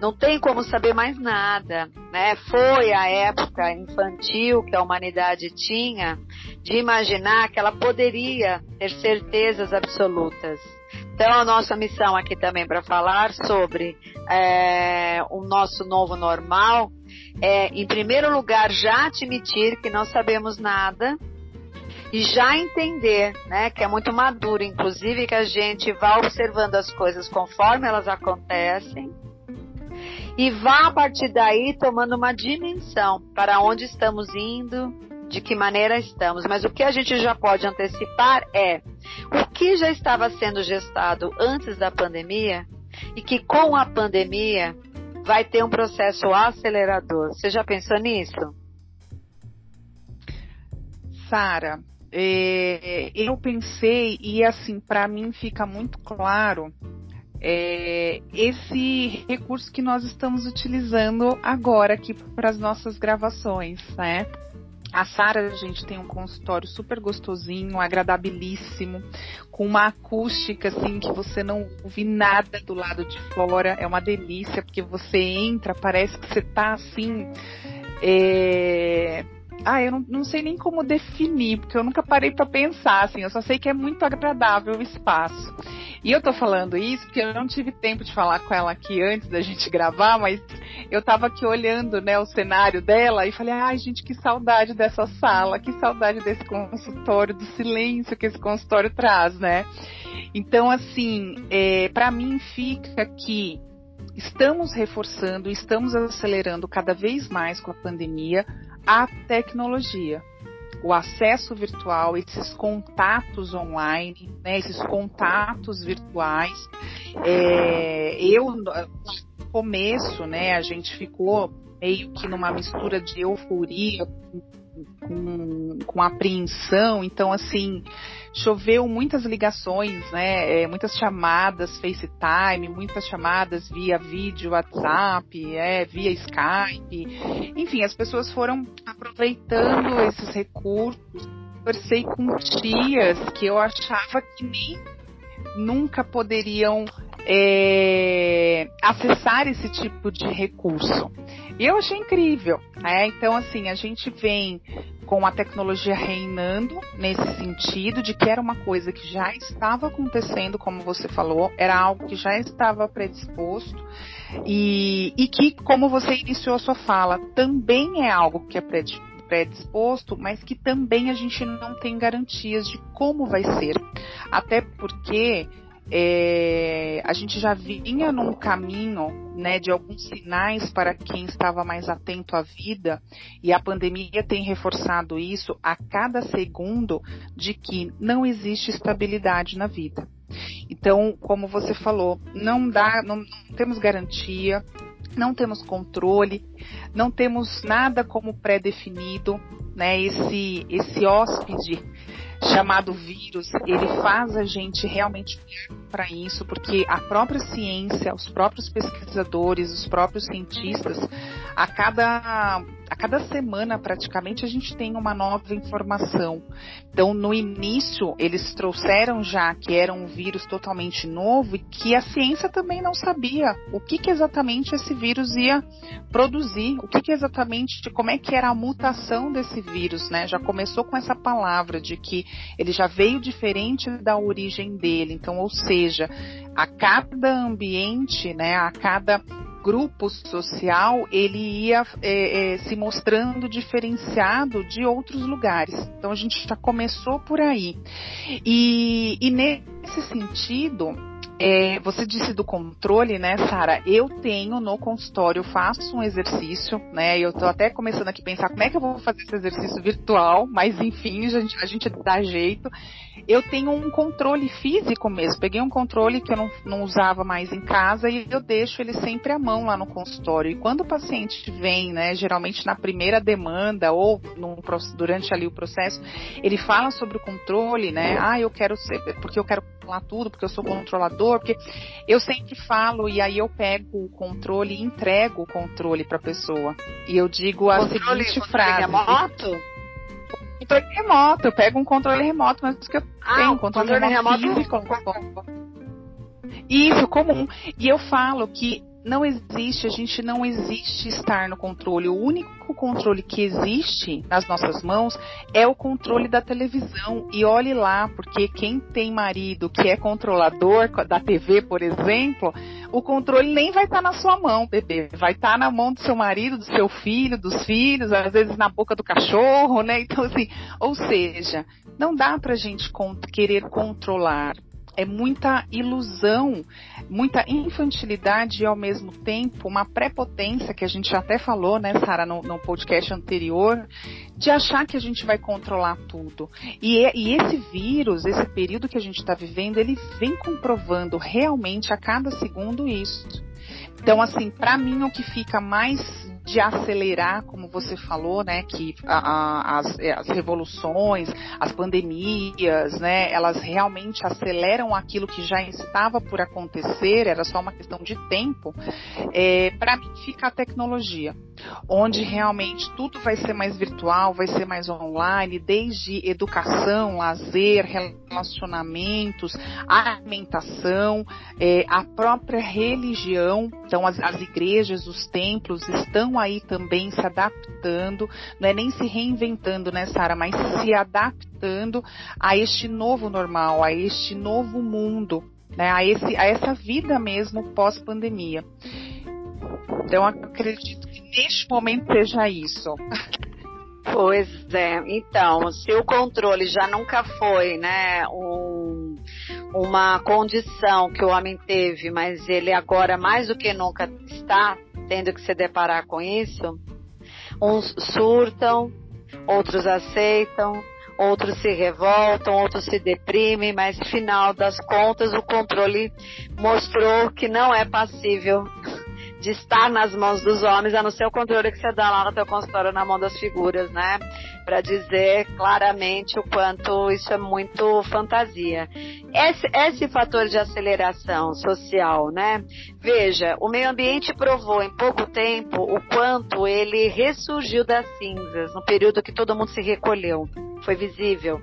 não 0.00 0.16
tem 0.16 0.38
como 0.38 0.62
saber 0.62 0.94
mais 0.94 1.18
nada, 1.18 1.88
né? 2.12 2.36
Foi 2.48 2.92
a 2.92 3.08
época 3.08 3.72
infantil 3.72 4.62
que 4.62 4.76
a 4.76 4.82
humanidade 4.82 5.50
tinha 5.50 6.18
de 6.62 6.76
imaginar 6.76 7.48
que 7.48 7.58
ela 7.58 7.72
poderia 7.72 8.60
ter 8.78 8.90
certezas 8.90 9.72
absolutas. 9.72 10.60
Então, 11.14 11.32
a 11.32 11.44
nossa 11.44 11.74
missão 11.76 12.16
aqui 12.16 12.36
também 12.36 12.66
para 12.66 12.82
falar 12.82 13.32
sobre 13.32 13.96
é, 14.30 15.20
o 15.30 15.42
nosso 15.42 15.84
novo 15.84 16.14
normal 16.14 16.90
é, 17.40 17.68
em 17.68 17.86
primeiro 17.86 18.32
lugar, 18.32 18.70
já 18.70 19.06
admitir 19.06 19.80
que 19.80 19.90
não 19.90 20.04
sabemos 20.04 20.58
nada 20.58 21.16
e 22.12 22.22
já 22.22 22.56
entender, 22.56 23.32
né, 23.46 23.70
que 23.70 23.84
é 23.84 23.88
muito 23.88 24.12
maduro, 24.12 24.62
inclusive 24.62 25.26
que 25.26 25.34
a 25.34 25.44
gente 25.44 25.92
vá 25.92 26.18
observando 26.18 26.74
as 26.74 26.90
coisas 26.92 27.28
conforme 27.28 27.86
elas 27.86 28.08
acontecem 28.08 29.12
e 30.38 30.50
vá 30.50 30.86
a 30.86 30.92
partir 30.92 31.32
daí 31.32 31.76
tomando 31.78 32.14
uma 32.16 32.32
dimensão 32.32 33.20
para 33.34 33.60
onde 33.60 33.84
estamos 33.84 34.32
indo, 34.34 34.94
de 35.28 35.40
que 35.40 35.54
maneira 35.54 35.98
estamos. 35.98 36.44
Mas 36.48 36.64
o 36.64 36.70
que 36.70 36.82
a 36.82 36.90
gente 36.90 37.18
já 37.18 37.34
pode 37.34 37.66
antecipar 37.66 38.44
é 38.54 38.80
o 39.32 39.50
que 39.52 39.76
já 39.76 39.90
estava 39.90 40.30
sendo 40.30 40.62
gestado 40.62 41.30
antes 41.38 41.76
da 41.76 41.90
pandemia 41.90 42.64
e 43.14 43.20
que 43.20 43.44
com 43.44 43.76
a 43.76 43.84
pandemia 43.84 44.74
vai 45.24 45.44
ter 45.44 45.62
um 45.64 45.68
processo 45.68 46.28
acelerador. 46.28 47.28
Você 47.34 47.50
já 47.50 47.64
pensou 47.64 47.98
nisso? 47.98 48.54
Sara, 51.28 51.80
é, 52.10 53.10
eu 53.14 53.36
pensei 53.36 54.18
e 54.20 54.42
assim 54.42 54.80
para 54.80 55.06
mim 55.06 55.32
fica 55.32 55.66
muito 55.66 55.98
claro 55.98 56.72
é, 57.40 58.20
esse 58.32 59.24
recurso 59.28 59.70
que 59.70 59.80
nós 59.80 60.04
estamos 60.04 60.44
utilizando 60.46 61.38
agora 61.42 61.94
aqui 61.94 62.12
para 62.12 62.50
as 62.50 62.58
nossas 62.58 62.98
gravações, 62.98 63.80
né? 63.96 64.26
A 64.90 65.04
Sara, 65.04 65.46
a 65.46 65.54
gente 65.54 65.84
tem 65.84 65.98
um 65.98 66.06
consultório 66.06 66.66
super 66.66 66.98
gostosinho, 66.98 67.78
agradabilíssimo, 67.78 69.02
com 69.50 69.66
uma 69.66 69.88
acústica 69.88 70.68
assim 70.68 70.98
que 70.98 71.12
você 71.12 71.42
não 71.42 71.68
ouve 71.84 72.04
nada 72.04 72.58
do 72.60 72.72
lado 72.72 73.04
de 73.04 73.20
fora. 73.34 73.76
É 73.78 73.86
uma 73.86 74.00
delícia, 74.00 74.62
porque 74.62 74.80
você 74.80 75.18
entra, 75.18 75.74
parece 75.74 76.18
que 76.18 76.26
você 76.26 76.40
tá 76.40 76.72
assim. 76.72 77.30
É... 78.02 79.26
Ah, 79.64 79.82
eu 79.82 79.90
não, 79.90 80.04
não, 80.08 80.24
sei 80.24 80.40
nem 80.40 80.56
como 80.56 80.84
definir, 80.84 81.58
porque 81.58 81.76
eu 81.76 81.84
nunca 81.84 82.02
parei 82.02 82.30
para 82.30 82.46
pensar, 82.46 83.04
assim, 83.04 83.22
eu 83.22 83.30
só 83.30 83.40
sei 83.40 83.58
que 83.58 83.68
é 83.68 83.74
muito 83.74 84.04
agradável 84.04 84.76
o 84.76 84.82
espaço. 84.82 85.54
E 86.02 86.12
eu 86.12 86.22
tô 86.22 86.32
falando 86.32 86.76
isso 86.76 87.04
porque 87.04 87.20
eu 87.20 87.34
não 87.34 87.46
tive 87.46 87.72
tempo 87.72 88.04
de 88.04 88.14
falar 88.14 88.38
com 88.40 88.54
ela 88.54 88.70
aqui 88.70 89.02
antes 89.02 89.28
da 89.28 89.40
gente 89.40 89.68
gravar, 89.68 90.18
mas 90.18 90.40
eu 90.90 91.02
tava 91.02 91.26
aqui 91.26 91.44
olhando, 91.44 92.00
né, 92.00 92.18
o 92.18 92.26
cenário 92.26 92.80
dela 92.80 93.26
e 93.26 93.32
falei, 93.32 93.52
ai, 93.52 93.76
gente, 93.78 94.02
que 94.02 94.14
saudade 94.14 94.74
dessa 94.74 95.06
sala, 95.06 95.58
que 95.58 95.72
saudade 95.80 96.20
desse 96.20 96.44
consultório, 96.44 97.34
do 97.34 97.44
silêncio 97.56 98.16
que 98.16 98.26
esse 98.26 98.38
consultório 98.38 98.90
traz, 98.90 99.38
né? 99.38 99.66
Então, 100.34 100.70
assim, 100.70 101.34
é, 101.50 101.88
para 101.88 102.10
mim 102.10 102.38
fica 102.38 103.06
que 103.06 103.60
estamos 104.16 104.72
reforçando, 104.72 105.48
estamos 105.48 105.94
acelerando 105.94 106.66
cada 106.66 106.92
vez 106.92 107.28
mais 107.28 107.60
com 107.60 107.70
a 107.70 107.74
pandemia 107.74 108.44
a 108.88 109.06
tecnologia 109.26 110.22
o 110.82 110.92
acesso 110.92 111.54
virtual, 111.54 112.16
esses 112.16 112.54
contatos 112.54 113.52
online, 113.52 114.30
né, 114.44 114.58
esses 114.58 114.80
contatos 114.86 115.84
virtuais. 115.84 116.56
É, 117.24 118.16
eu, 118.22 118.50
no 118.52 119.46
começo, 119.50 120.24
né, 120.24 120.54
a 120.54 120.62
gente 120.62 120.96
ficou 120.96 121.52
meio 121.80 122.12
que 122.12 122.28
numa 122.28 122.52
mistura 122.52 123.00
de 123.00 123.20
euforia 123.20 124.06
com, 125.00 125.78
com 125.84 126.02
apreensão, 126.02 127.02
então 127.02 127.32
assim, 127.32 127.82
choveu 128.34 128.86
muitas 128.88 129.24
ligações, 129.24 130.10
né? 130.10 130.62
É, 130.62 130.66
muitas 130.66 130.96
chamadas 130.96 131.78
FaceTime, 131.80 132.68
muitas 132.68 133.06
chamadas 133.06 133.68
via 133.68 133.98
vídeo, 133.98 134.52
WhatsApp, 134.52 135.56
é, 135.56 135.84
via 135.84 136.10
Skype. 136.12 137.52
Enfim, 137.56 137.82
as 137.82 137.94
pessoas 137.94 138.30
foram 138.32 138.66
aproveitando 138.86 140.00
esses 140.02 140.28
recursos. 140.34 141.28
Conversei 141.58 142.02
com 142.04 142.36
tias 142.36 143.18
que 143.30 143.46
eu 143.46 143.58
achava 143.58 144.22
que 144.36 144.44
nem 144.44 144.78
nunca 145.56 146.04
poderiam 146.04 146.84
é, 147.28 148.70
acessar 148.82 149.46
esse 149.46 149.68
tipo 149.68 150.10
de 150.10 150.26
recurso. 150.26 151.12
E 151.58 151.66
eu 151.66 151.76
achei 151.76 151.98
incrível. 151.98 152.58
Né? 152.80 153.08
Então, 153.08 153.36
assim, 153.36 153.68
a 153.68 153.74
gente 153.74 154.08
vem 154.08 154.60
com 155.04 155.26
a 155.26 155.32
tecnologia 155.32 155.94
reinando 155.94 156.80
nesse 156.98 157.36
sentido 157.36 158.02
de 158.02 158.14
que 158.14 158.28
era 158.28 158.40
uma 158.40 158.56
coisa 158.56 158.92
que 158.92 159.06
já 159.08 159.34
estava 159.34 159.88
acontecendo, 159.88 160.58
como 160.58 160.82
você 160.82 161.08
falou, 161.08 161.52
era 161.58 161.78
algo 161.78 162.06
que 162.06 162.14
já 162.14 162.38
estava 162.38 162.88
predisposto 162.88 163.76
e, 164.44 165.14
e 165.16 165.26
que, 165.28 165.52
como 165.52 165.88
você 165.88 166.14
iniciou 166.14 166.56
a 166.56 166.58
sua 166.58 166.74
fala, 166.74 167.18
também 167.34 168.06
é 168.06 168.10
algo 168.10 168.46
que 168.46 168.58
é 168.58 168.62
predisposto, 169.28 170.16
mas 170.16 170.42
que 170.42 170.54
também 170.54 171.10
a 171.10 171.14
gente 171.14 171.44
não 171.44 171.78
tem 171.80 171.98
garantias 171.98 172.68
de 172.68 172.78
como 172.94 173.26
vai 173.26 173.42
ser. 173.58 173.76
Até 174.30 174.60
porque 174.60 175.48
é, 175.90 177.02
a 177.04 177.12
gente 177.12 177.40
já 177.40 177.54
vinha 177.54 178.12
num 178.12 178.34
caminho 178.34 179.10
né, 179.34 179.58
de 179.58 179.70
alguns 179.70 180.06
sinais 180.08 180.70
para 180.70 180.94
quem 180.94 181.24
estava 181.24 181.64
mais 181.64 181.88
atento 181.88 182.34
à 182.34 182.42
vida, 182.42 183.00
e 183.42 183.52
a 183.52 183.60
pandemia 183.60 184.22
tem 184.26 184.42
reforçado 184.42 185.18
isso 185.18 185.56
a 185.62 185.76
cada 185.76 186.22
segundo 186.22 187.00
de 187.36 187.54
que 187.54 187.92
não 188.00 188.26
existe 188.26 188.70
estabilidade 188.70 189.56
na 189.56 189.66
vida. 189.66 190.06
Então, 190.68 191.16
como 191.20 191.46
você 191.46 191.72
falou, 191.72 192.20
não 192.34 192.68
dá, 192.68 193.02
não, 193.02 193.16
não 193.16 193.56
temos 193.56 193.78
garantia, 193.78 194.62
não 195.16 195.34
temos 195.34 195.62
controle, 195.62 196.42
não 196.94 197.10
temos 197.10 197.62
nada 197.62 198.04
como 198.04 198.34
pré-definido, 198.34 199.40
né? 199.74 200.00
Esse 200.00 200.66
esse 200.68 201.06
hóspede 201.06 201.82
chamado 202.42 202.92
vírus, 202.92 203.48
ele 203.66 203.86
faz 204.02 204.36
a 204.36 204.44
gente 204.44 204.86
realmente 204.86 205.38
para 205.90 206.08
isso, 206.10 206.44
porque 206.44 206.84
a 206.88 206.98
própria 207.00 207.40
ciência, 207.40 208.14
os 208.14 208.28
próprios 208.28 208.68
pesquisadores, 208.68 209.72
os 209.72 209.86
próprios 209.88 210.24
cientistas, 210.26 210.98
a 211.56 211.66
cada 211.66 212.62
a 212.90 212.96
cada 212.96 213.20
semana 213.28 213.78
praticamente 213.78 214.44
a 214.44 214.48
gente 214.48 214.74
tem 214.76 214.96
uma 214.96 215.14
nova 215.14 215.54
informação. 215.54 216.42
Então, 216.90 217.12
no 217.12 217.34
início, 217.34 218.14
eles 218.18 218.54
trouxeram 218.54 219.22
já 219.22 219.54
que 219.54 219.74
era 219.74 219.92
um 219.92 220.06
vírus 220.06 220.46
totalmente 220.46 221.06
novo 221.06 221.56
e 221.56 221.58
que 221.58 221.94
a 221.94 222.00
ciência 222.00 222.48
também 222.48 222.80
não 222.80 222.94
sabia 222.94 223.54
o 223.72 223.80
que, 223.80 223.98
que 223.98 224.10
exatamente 224.10 224.74
esse 224.74 224.94
vírus 224.94 225.36
ia 225.36 225.62
produzir, 226.10 226.78
o 226.82 226.88
que, 226.88 227.02
que 227.02 227.12
exatamente, 227.12 227.90
como 227.90 228.10
é 228.10 228.16
que 228.16 228.34
era 228.34 228.48
a 228.48 228.54
mutação 228.54 229.30
desse 229.30 229.60
vírus, 229.60 230.08
né? 230.08 230.26
Já 230.26 230.38
começou 230.38 230.84
com 230.84 230.96
essa 230.96 231.14
palavra 231.14 231.80
de 231.80 231.96
que 231.96 232.24
ele 232.58 232.72
já 232.72 232.86
veio 232.86 233.20
diferente 233.20 233.90
da 234.02 234.18
origem 234.18 234.76
dele. 234.76 235.14
Então, 235.14 235.38
ou 235.38 235.50
seja, 235.50 236.08
a 236.54 236.66
cada 236.66 237.32
ambiente, 237.32 238.34
né, 238.34 238.56
a 238.56 238.70
cada 238.70 239.22
grupo 239.62 240.08
social 240.08 241.06
ele 241.10 241.38
ia 241.38 241.84
é, 242.00 242.54
é, 242.54 242.58
se 242.58 242.74
mostrando 242.74 243.48
diferenciado 243.48 244.64
de 244.64 244.84
outros 244.84 245.22
lugares. 245.22 245.74
Então 245.98 246.10
a 246.10 246.14
gente 246.14 246.46
já 246.48 246.56
começou 246.56 247.18
por 247.20 247.40
aí. 247.40 247.76
E, 248.44 249.18
e 249.20 249.30
nesse 249.30 250.02
sentido, 250.08 250.96
é, 251.40 251.78
você 251.80 252.04
disse 252.04 252.34
do 252.34 252.44
controle, 252.44 253.18
né, 253.18 253.36
Sara? 253.48 253.80
Eu 253.86 254.08
tenho 254.20 254.58
no 254.58 254.76
consultório, 254.76 255.44
faço 255.44 255.96
um 255.96 256.02
exercício, 256.02 256.78
né? 256.92 257.18
Eu 257.18 257.32
tô 257.32 257.44
até 257.44 257.70
começando 257.70 258.08
aqui 258.08 258.22
a 258.22 258.24
pensar 258.24 258.48
como 258.48 258.62
é 258.62 258.70
que 258.70 258.76
eu 258.76 258.80
vou 258.80 258.98
fazer 258.98 259.22
esse 259.22 259.36
exercício 259.36 259.82
virtual, 259.82 260.46
mas 260.46 260.80
enfim, 260.80 261.26
a 261.26 261.40
gente, 261.40 261.56
a 261.62 261.66
gente 261.66 261.88
dá 262.04 262.20
jeito. 262.22 262.68
Eu 263.26 263.42
tenho 263.42 263.70
um 263.70 263.90
controle 263.90 264.48
físico 264.48 265.08
mesmo. 265.10 265.40
Peguei 265.40 265.60
um 265.60 265.68
controle 265.68 266.20
que 266.20 266.32
eu 266.32 266.36
não, 266.36 266.50
não 266.64 266.82
usava 266.82 267.22
mais 267.22 267.52
em 267.52 267.60
casa 267.60 268.08
e 268.08 268.26
eu 268.30 268.40
deixo 268.40 268.80
ele 268.80 268.94
sempre 268.94 269.32
à 269.32 269.38
mão 269.38 269.66
lá 269.66 269.76
no 269.76 269.86
consultório. 269.86 270.50
E 270.50 270.56
quando 270.56 270.80
o 270.80 270.86
paciente 270.86 271.50
vem, 271.50 271.92
né, 271.92 272.14
geralmente 272.14 272.64
na 272.66 272.74
primeira 272.74 273.20
demanda 273.20 273.92
ou 273.92 274.20
no, 274.36 274.56
durante 274.96 275.32
ali 275.32 275.46
o 275.46 275.52
processo, 275.52 276.00
ele 276.42 276.56
fala 276.56 276.90
sobre 276.90 277.16
o 277.16 277.20
controle, 277.20 277.92
né? 277.92 278.16
Ah, 278.20 278.40
eu 278.40 278.50
quero 278.50 278.76
ser, 278.76 278.98
porque 279.20 279.38
eu 279.38 279.44
quero 279.44 279.62
controlar 279.88 280.00
tudo, 280.02 280.30
porque 280.30 280.44
eu 280.44 280.48
sou 280.48 280.62
controlador, 280.62 281.27
porque 281.36 281.56
eu 282.06 282.20
sempre 282.20 282.54
falo 282.54 283.08
e 283.08 283.20
aí 283.20 283.38
eu 283.38 283.48
pego 283.48 284.04
o 284.04 284.08
controle 284.08 284.74
e 284.74 284.82
entrego 284.82 285.42
o 285.42 285.46
controle 285.46 286.04
para 286.04 286.18
a 286.18 286.22
pessoa. 286.22 286.74
E 287.06 287.16
eu 287.16 287.28
digo 287.28 287.70
a 287.70 287.78
controle, 287.78 288.24
seguinte 288.24 288.40
controle 288.40 288.50
frase. 288.50 288.80
Remoto? 288.80 289.60
Controle 290.58 290.94
remoto, 290.94 291.46
eu 291.46 291.52
pego 291.52 291.78
um 291.78 291.84
controle 291.84 292.22
remoto, 292.22 292.60
mas 292.62 292.88
que 292.88 292.96
eu 292.96 293.02
ah, 293.22 293.36
tenho 293.36 293.52
um 293.52 293.58
controle, 293.58 293.88
controle 293.88 294.12
remoto, 294.12 294.40
remoto 294.40 294.54
físico. 294.54 295.58
Isso, 296.68 297.08
comum. 297.08 297.46
E 297.78 297.88
eu 297.88 297.98
falo 297.98 298.46
que 298.48 298.82
não 299.08 299.24
existe, 299.24 299.86
a 299.86 299.90
gente 299.90 300.22
não 300.22 300.44
existe 300.44 301.08
estar 301.08 301.48
no 301.48 301.56
controle. 301.56 302.08
O 302.08 302.14
único 302.14 302.74
controle 302.74 303.22
que 303.22 303.42
existe 303.42 304.22
nas 304.28 304.46
nossas 304.46 304.82
mãos 304.82 305.18
é 305.54 305.66
o 305.66 305.74
controle 305.74 306.28
da 306.28 306.42
televisão. 306.42 307.28
E 307.32 307.44
olhe 307.44 307.72
lá, 307.72 308.08
porque 308.08 308.46
quem 308.48 308.78
tem 308.78 309.10
marido 309.10 309.70
que 309.70 309.88
é 309.88 309.96
controlador 309.96 310.88
da 311.06 311.18
TV, 311.18 311.62
por 311.62 311.82
exemplo, 311.82 312.52
o 312.92 313.00
controle 313.00 313.52
nem 313.52 313.72
vai 313.72 313.84
estar 313.84 313.96
tá 313.96 314.02
na 314.02 314.12
sua 314.12 314.38
mão, 314.38 314.68
bebê. 314.68 315.08
Vai 315.16 315.32
estar 315.32 315.52
tá 315.52 315.58
na 315.58 315.70
mão 315.70 315.92
do 315.92 316.00
seu 316.00 316.14
marido, 316.14 316.58
do 316.58 316.64
seu 316.64 316.88
filho, 316.88 317.40
dos 317.40 317.64
filhos, 317.64 318.12
às 318.12 318.30
vezes 318.30 318.56
na 318.56 318.68
boca 318.68 318.94
do 318.94 319.02
cachorro, 319.02 319.82
né? 319.82 320.02
Então, 320.02 320.24
assim, 320.24 320.48
ou 320.78 320.94
seja, 320.94 321.64
não 321.98 322.14
dá 322.14 322.38
pra 322.38 322.54
gente 322.54 322.92
querer 323.32 323.62
controlar 323.70 324.54
é 324.98 325.04
muita 325.04 325.64
ilusão, 325.70 326.64
muita 327.08 327.44
infantilidade 327.46 328.64
e 328.64 328.66
ao 328.66 328.74
mesmo 328.74 329.12
tempo 329.12 329.68
uma 329.68 329.84
prepotência 329.84 330.74
que 330.74 330.84
a 330.84 330.88
gente 330.88 331.14
até 331.14 331.38
falou, 331.38 331.78
né, 331.78 331.92
Sara, 332.00 332.26
no, 332.26 332.42
no, 332.42 332.58
podcast 332.58 333.14
anterior, 333.14 333.86
de 334.36 334.50
achar 334.50 334.84
que 334.88 334.96
a 334.96 335.00
gente 335.00 335.24
vai 335.24 335.38
controlar 335.38 335.96
tudo. 336.08 336.50
E, 336.82 337.08
e 337.14 337.36
esse 337.36 337.58
vírus, 337.70 338.24
esse 338.24 338.44
período 338.46 338.88
que 338.88 338.98
a 338.98 339.00
gente 339.00 339.18
está 339.18 339.34
vivendo, 339.34 339.78
ele 339.78 339.96
vem 340.18 340.36
comprovando 340.36 341.16
realmente 341.16 341.92
a 341.92 341.96
cada 341.96 342.32
segundo 342.32 342.88
isso. 342.88 343.24
Então, 344.02 344.20
assim, 344.20 344.50
para 344.50 344.76
mim 344.76 345.04
o 345.04 345.12
que 345.12 345.22
fica 345.22 345.60
mais 345.60 346.00
de 346.48 346.60
acelerar, 346.60 347.44
como 347.44 347.68
você 347.68 347.94
falou, 347.94 348.42
né, 348.42 348.62
que 348.62 348.94
a, 349.06 349.18
a, 349.18 349.78
as, 349.78 349.98
é, 349.98 350.12
as, 350.12 350.26
revoluções, 350.28 351.28
as 351.60 351.72
pandemias, 351.72 352.98
né, 352.98 353.30
elas 353.30 353.60
realmente 353.60 354.26
aceleram 354.26 354.94
aquilo 354.94 355.26
que 355.26 355.42
já 355.42 355.62
estava 355.62 356.20
por 356.20 356.40
acontecer, 356.40 357.26
era 357.26 357.44
só 357.44 357.60
uma 357.60 357.72
questão 357.72 357.98
de 357.98 358.16
tempo. 358.28 358.74
É, 359.34 359.72
Para 359.78 359.96
mim 359.98 360.10
fica 360.24 360.46
a 360.46 360.50
tecnologia, 360.50 361.34
onde 361.88 362.22
realmente 362.22 362.90
tudo 362.96 363.18
vai 363.20 363.36
ser 363.36 363.52
mais 363.52 363.76
virtual, 363.76 364.34
vai 364.34 364.46
ser 364.46 364.66
mais 364.66 364.88
online, 364.88 365.58
desde 365.58 366.20
educação, 366.28 367.18
lazer, 367.18 367.84
relacionamentos, 367.84 369.56
alimentação, 369.86 371.24
é, 371.58 371.84
a 371.88 372.04
própria 372.04 372.60
religião. 372.60 373.70
Então 373.86 374.06
as, 374.06 374.18
as 374.20 374.40
igrejas, 374.40 375.06
os 375.06 375.26
templos 375.28 375.86
estão 375.88 376.38
aí 376.38 376.60
também 376.60 377.10
se 377.10 377.24
adaptando, 377.24 378.28
não 378.60 378.68
é 378.68 378.74
nem 378.74 378.90
se 378.90 379.06
reinventando, 379.06 379.90
né, 379.90 380.06
Sara, 380.06 380.36
mas 380.36 380.54
se 380.80 380.92
adaptando 380.92 382.04
a 382.38 382.56
este 382.56 382.88
novo 382.88 383.28
normal, 383.28 383.82
a 383.82 383.92
este 383.92 384.34
novo 384.34 384.82
mundo, 384.82 385.44
né, 385.76 385.90
a, 385.90 386.04
esse, 386.04 386.36
a 386.36 386.44
essa 386.44 386.74
vida 386.74 387.18
mesmo 387.18 387.70
pós-pandemia. 387.74 388.64
Então, 390.04 390.24
acredito 390.24 391.07
neste 391.36 391.68
momento 391.68 392.12
seja 392.12 392.48
isso. 392.48 392.94
Pois 394.10 394.48
é, 394.72 395.02
então, 395.06 395.70
se 395.70 395.92
o 395.92 396.02
controle 396.02 396.66
já 396.66 396.86
nunca 396.86 397.22
foi, 397.24 397.76
né, 397.76 398.26
um, 398.28 399.16
uma 399.74 400.18
condição 400.20 401.12
que 401.12 401.22
o 401.22 401.28
homem 401.28 401.58
teve, 401.66 402.10
mas 402.10 402.48
ele 402.48 402.72
agora 402.72 403.18
mais 403.18 403.48
do 403.48 403.56
que 403.56 403.72
nunca 403.74 404.10
está 404.26 404.78
tendo 405.08 405.32
que 405.32 405.42
se 405.42 405.54
deparar 405.54 406.06
com 406.06 406.20
isso, 406.20 406.78
uns 407.60 407.94
surtam, 408.14 408.90
outros 409.46 409.86
aceitam, 409.86 410.82
outros 411.18 411.60
se 411.60 411.72
revoltam, 411.72 412.54
outros 412.54 412.84
se 412.84 412.98
deprimem, 412.98 413.72
mas 413.72 413.98
final 414.10 414.54
das 414.54 414.78
contas 414.86 415.32
o 415.34 415.42
controle 415.42 416.12
mostrou 416.58 417.30
que 417.32 417.48
não 417.48 417.74
é 417.74 417.84
passível 417.84 418.64
de 419.40 419.50
estar 419.50 419.88
nas 419.90 420.14
mãos 420.14 420.42
dos 420.42 420.62
homens, 420.62 420.94
a 420.94 421.02
não 421.02 421.10
ser 421.10 421.26
o 421.26 421.30
controle 421.30 421.70
que 421.70 421.78
você 421.78 421.92
dá 421.92 422.10
lá 422.10 422.24
no 422.24 422.32
teu 422.32 422.44
consultório 422.44 422.92
na 422.92 423.04
mão 423.04 423.18
das 423.18 423.38
figuras, 423.38 423.90
né? 423.90 424.18
Para 424.64 424.80
dizer 424.80 425.46
claramente 425.56 426.38
o 426.38 426.42
quanto 426.42 427.10
isso 427.10 427.32
é 427.32 427.38
muito 427.38 428.02
fantasia. 428.04 428.88
Esse, 429.32 429.66
esse 429.72 430.08
fator 430.08 430.46
de 430.46 430.58
aceleração 430.58 431.54
social, 431.54 432.30
né? 432.30 432.64
Veja, 433.00 433.56
o 433.60 433.68
meio 433.68 433.88
ambiente 433.88 434.34
provou 434.34 434.82
em 434.82 434.94
pouco 434.96 435.26
tempo 435.26 435.82
o 435.82 436.00
quanto 436.08 436.66
ele 436.66 437.08
ressurgiu 437.08 437.84
das 437.84 438.06
cinzas, 438.18 438.74
no 438.74 438.84
período 438.84 439.22
que 439.22 439.32
todo 439.32 439.54
mundo 439.54 439.70
se 439.70 439.80
recolheu. 439.80 440.48
Foi 440.84 440.94
visível. 440.94 441.60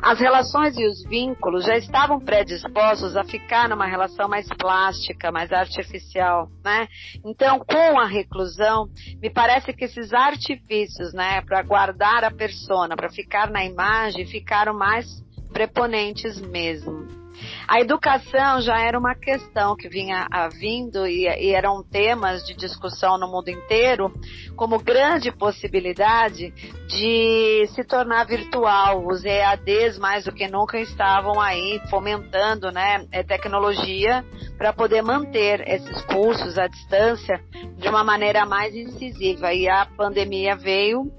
As 0.00 0.20
relações 0.20 0.76
e 0.78 0.86
os 0.86 1.02
vínculos 1.04 1.64
já 1.64 1.76
estavam 1.76 2.20
predispostos 2.20 3.16
a 3.16 3.24
ficar 3.24 3.68
numa 3.68 3.86
relação 3.86 4.28
mais 4.28 4.46
plástica, 4.48 5.32
mais 5.32 5.52
artificial, 5.52 6.48
né? 6.64 6.86
Então, 7.24 7.58
com 7.58 7.98
a 7.98 8.06
reclusão, 8.06 8.88
me 9.20 9.30
parece 9.30 9.72
que 9.72 9.84
esses 9.84 10.12
artifícios, 10.12 11.12
né, 11.12 11.40
para 11.42 11.62
guardar 11.62 12.24
a 12.24 12.30
persona, 12.30 12.96
para 12.96 13.10
ficar 13.10 13.50
na 13.50 13.64
imagem, 13.64 14.26
ficaram 14.26 14.74
mais 14.74 15.06
preponentes 15.52 16.40
mesmo. 16.40 17.17
A 17.66 17.80
educação 17.80 18.60
já 18.60 18.80
era 18.80 18.98
uma 18.98 19.14
questão 19.14 19.76
que 19.76 19.88
vinha 19.88 20.26
vindo 20.58 21.06
e, 21.06 21.26
e 21.26 21.54
eram 21.54 21.82
temas 21.82 22.44
de 22.44 22.54
discussão 22.54 23.18
no 23.18 23.28
mundo 23.28 23.48
inteiro, 23.48 24.12
como 24.56 24.78
grande 24.78 25.30
possibilidade 25.30 26.50
de 26.86 27.66
se 27.74 27.84
tornar 27.84 28.24
virtual. 28.24 29.06
Os 29.06 29.24
EADs, 29.24 29.98
mais 29.98 30.24
do 30.24 30.32
que 30.32 30.48
nunca, 30.48 30.78
estavam 30.78 31.40
aí 31.40 31.80
fomentando 31.90 32.70
né, 32.70 33.06
é, 33.12 33.22
tecnologia 33.22 34.24
para 34.56 34.72
poder 34.72 35.02
manter 35.02 35.66
esses 35.68 36.02
cursos 36.06 36.58
à 36.58 36.66
distância 36.66 37.40
de 37.76 37.88
uma 37.88 38.02
maneira 38.02 38.46
mais 38.46 38.74
incisiva. 38.74 39.52
E 39.52 39.68
a 39.68 39.86
pandemia 39.86 40.56
veio 40.56 41.12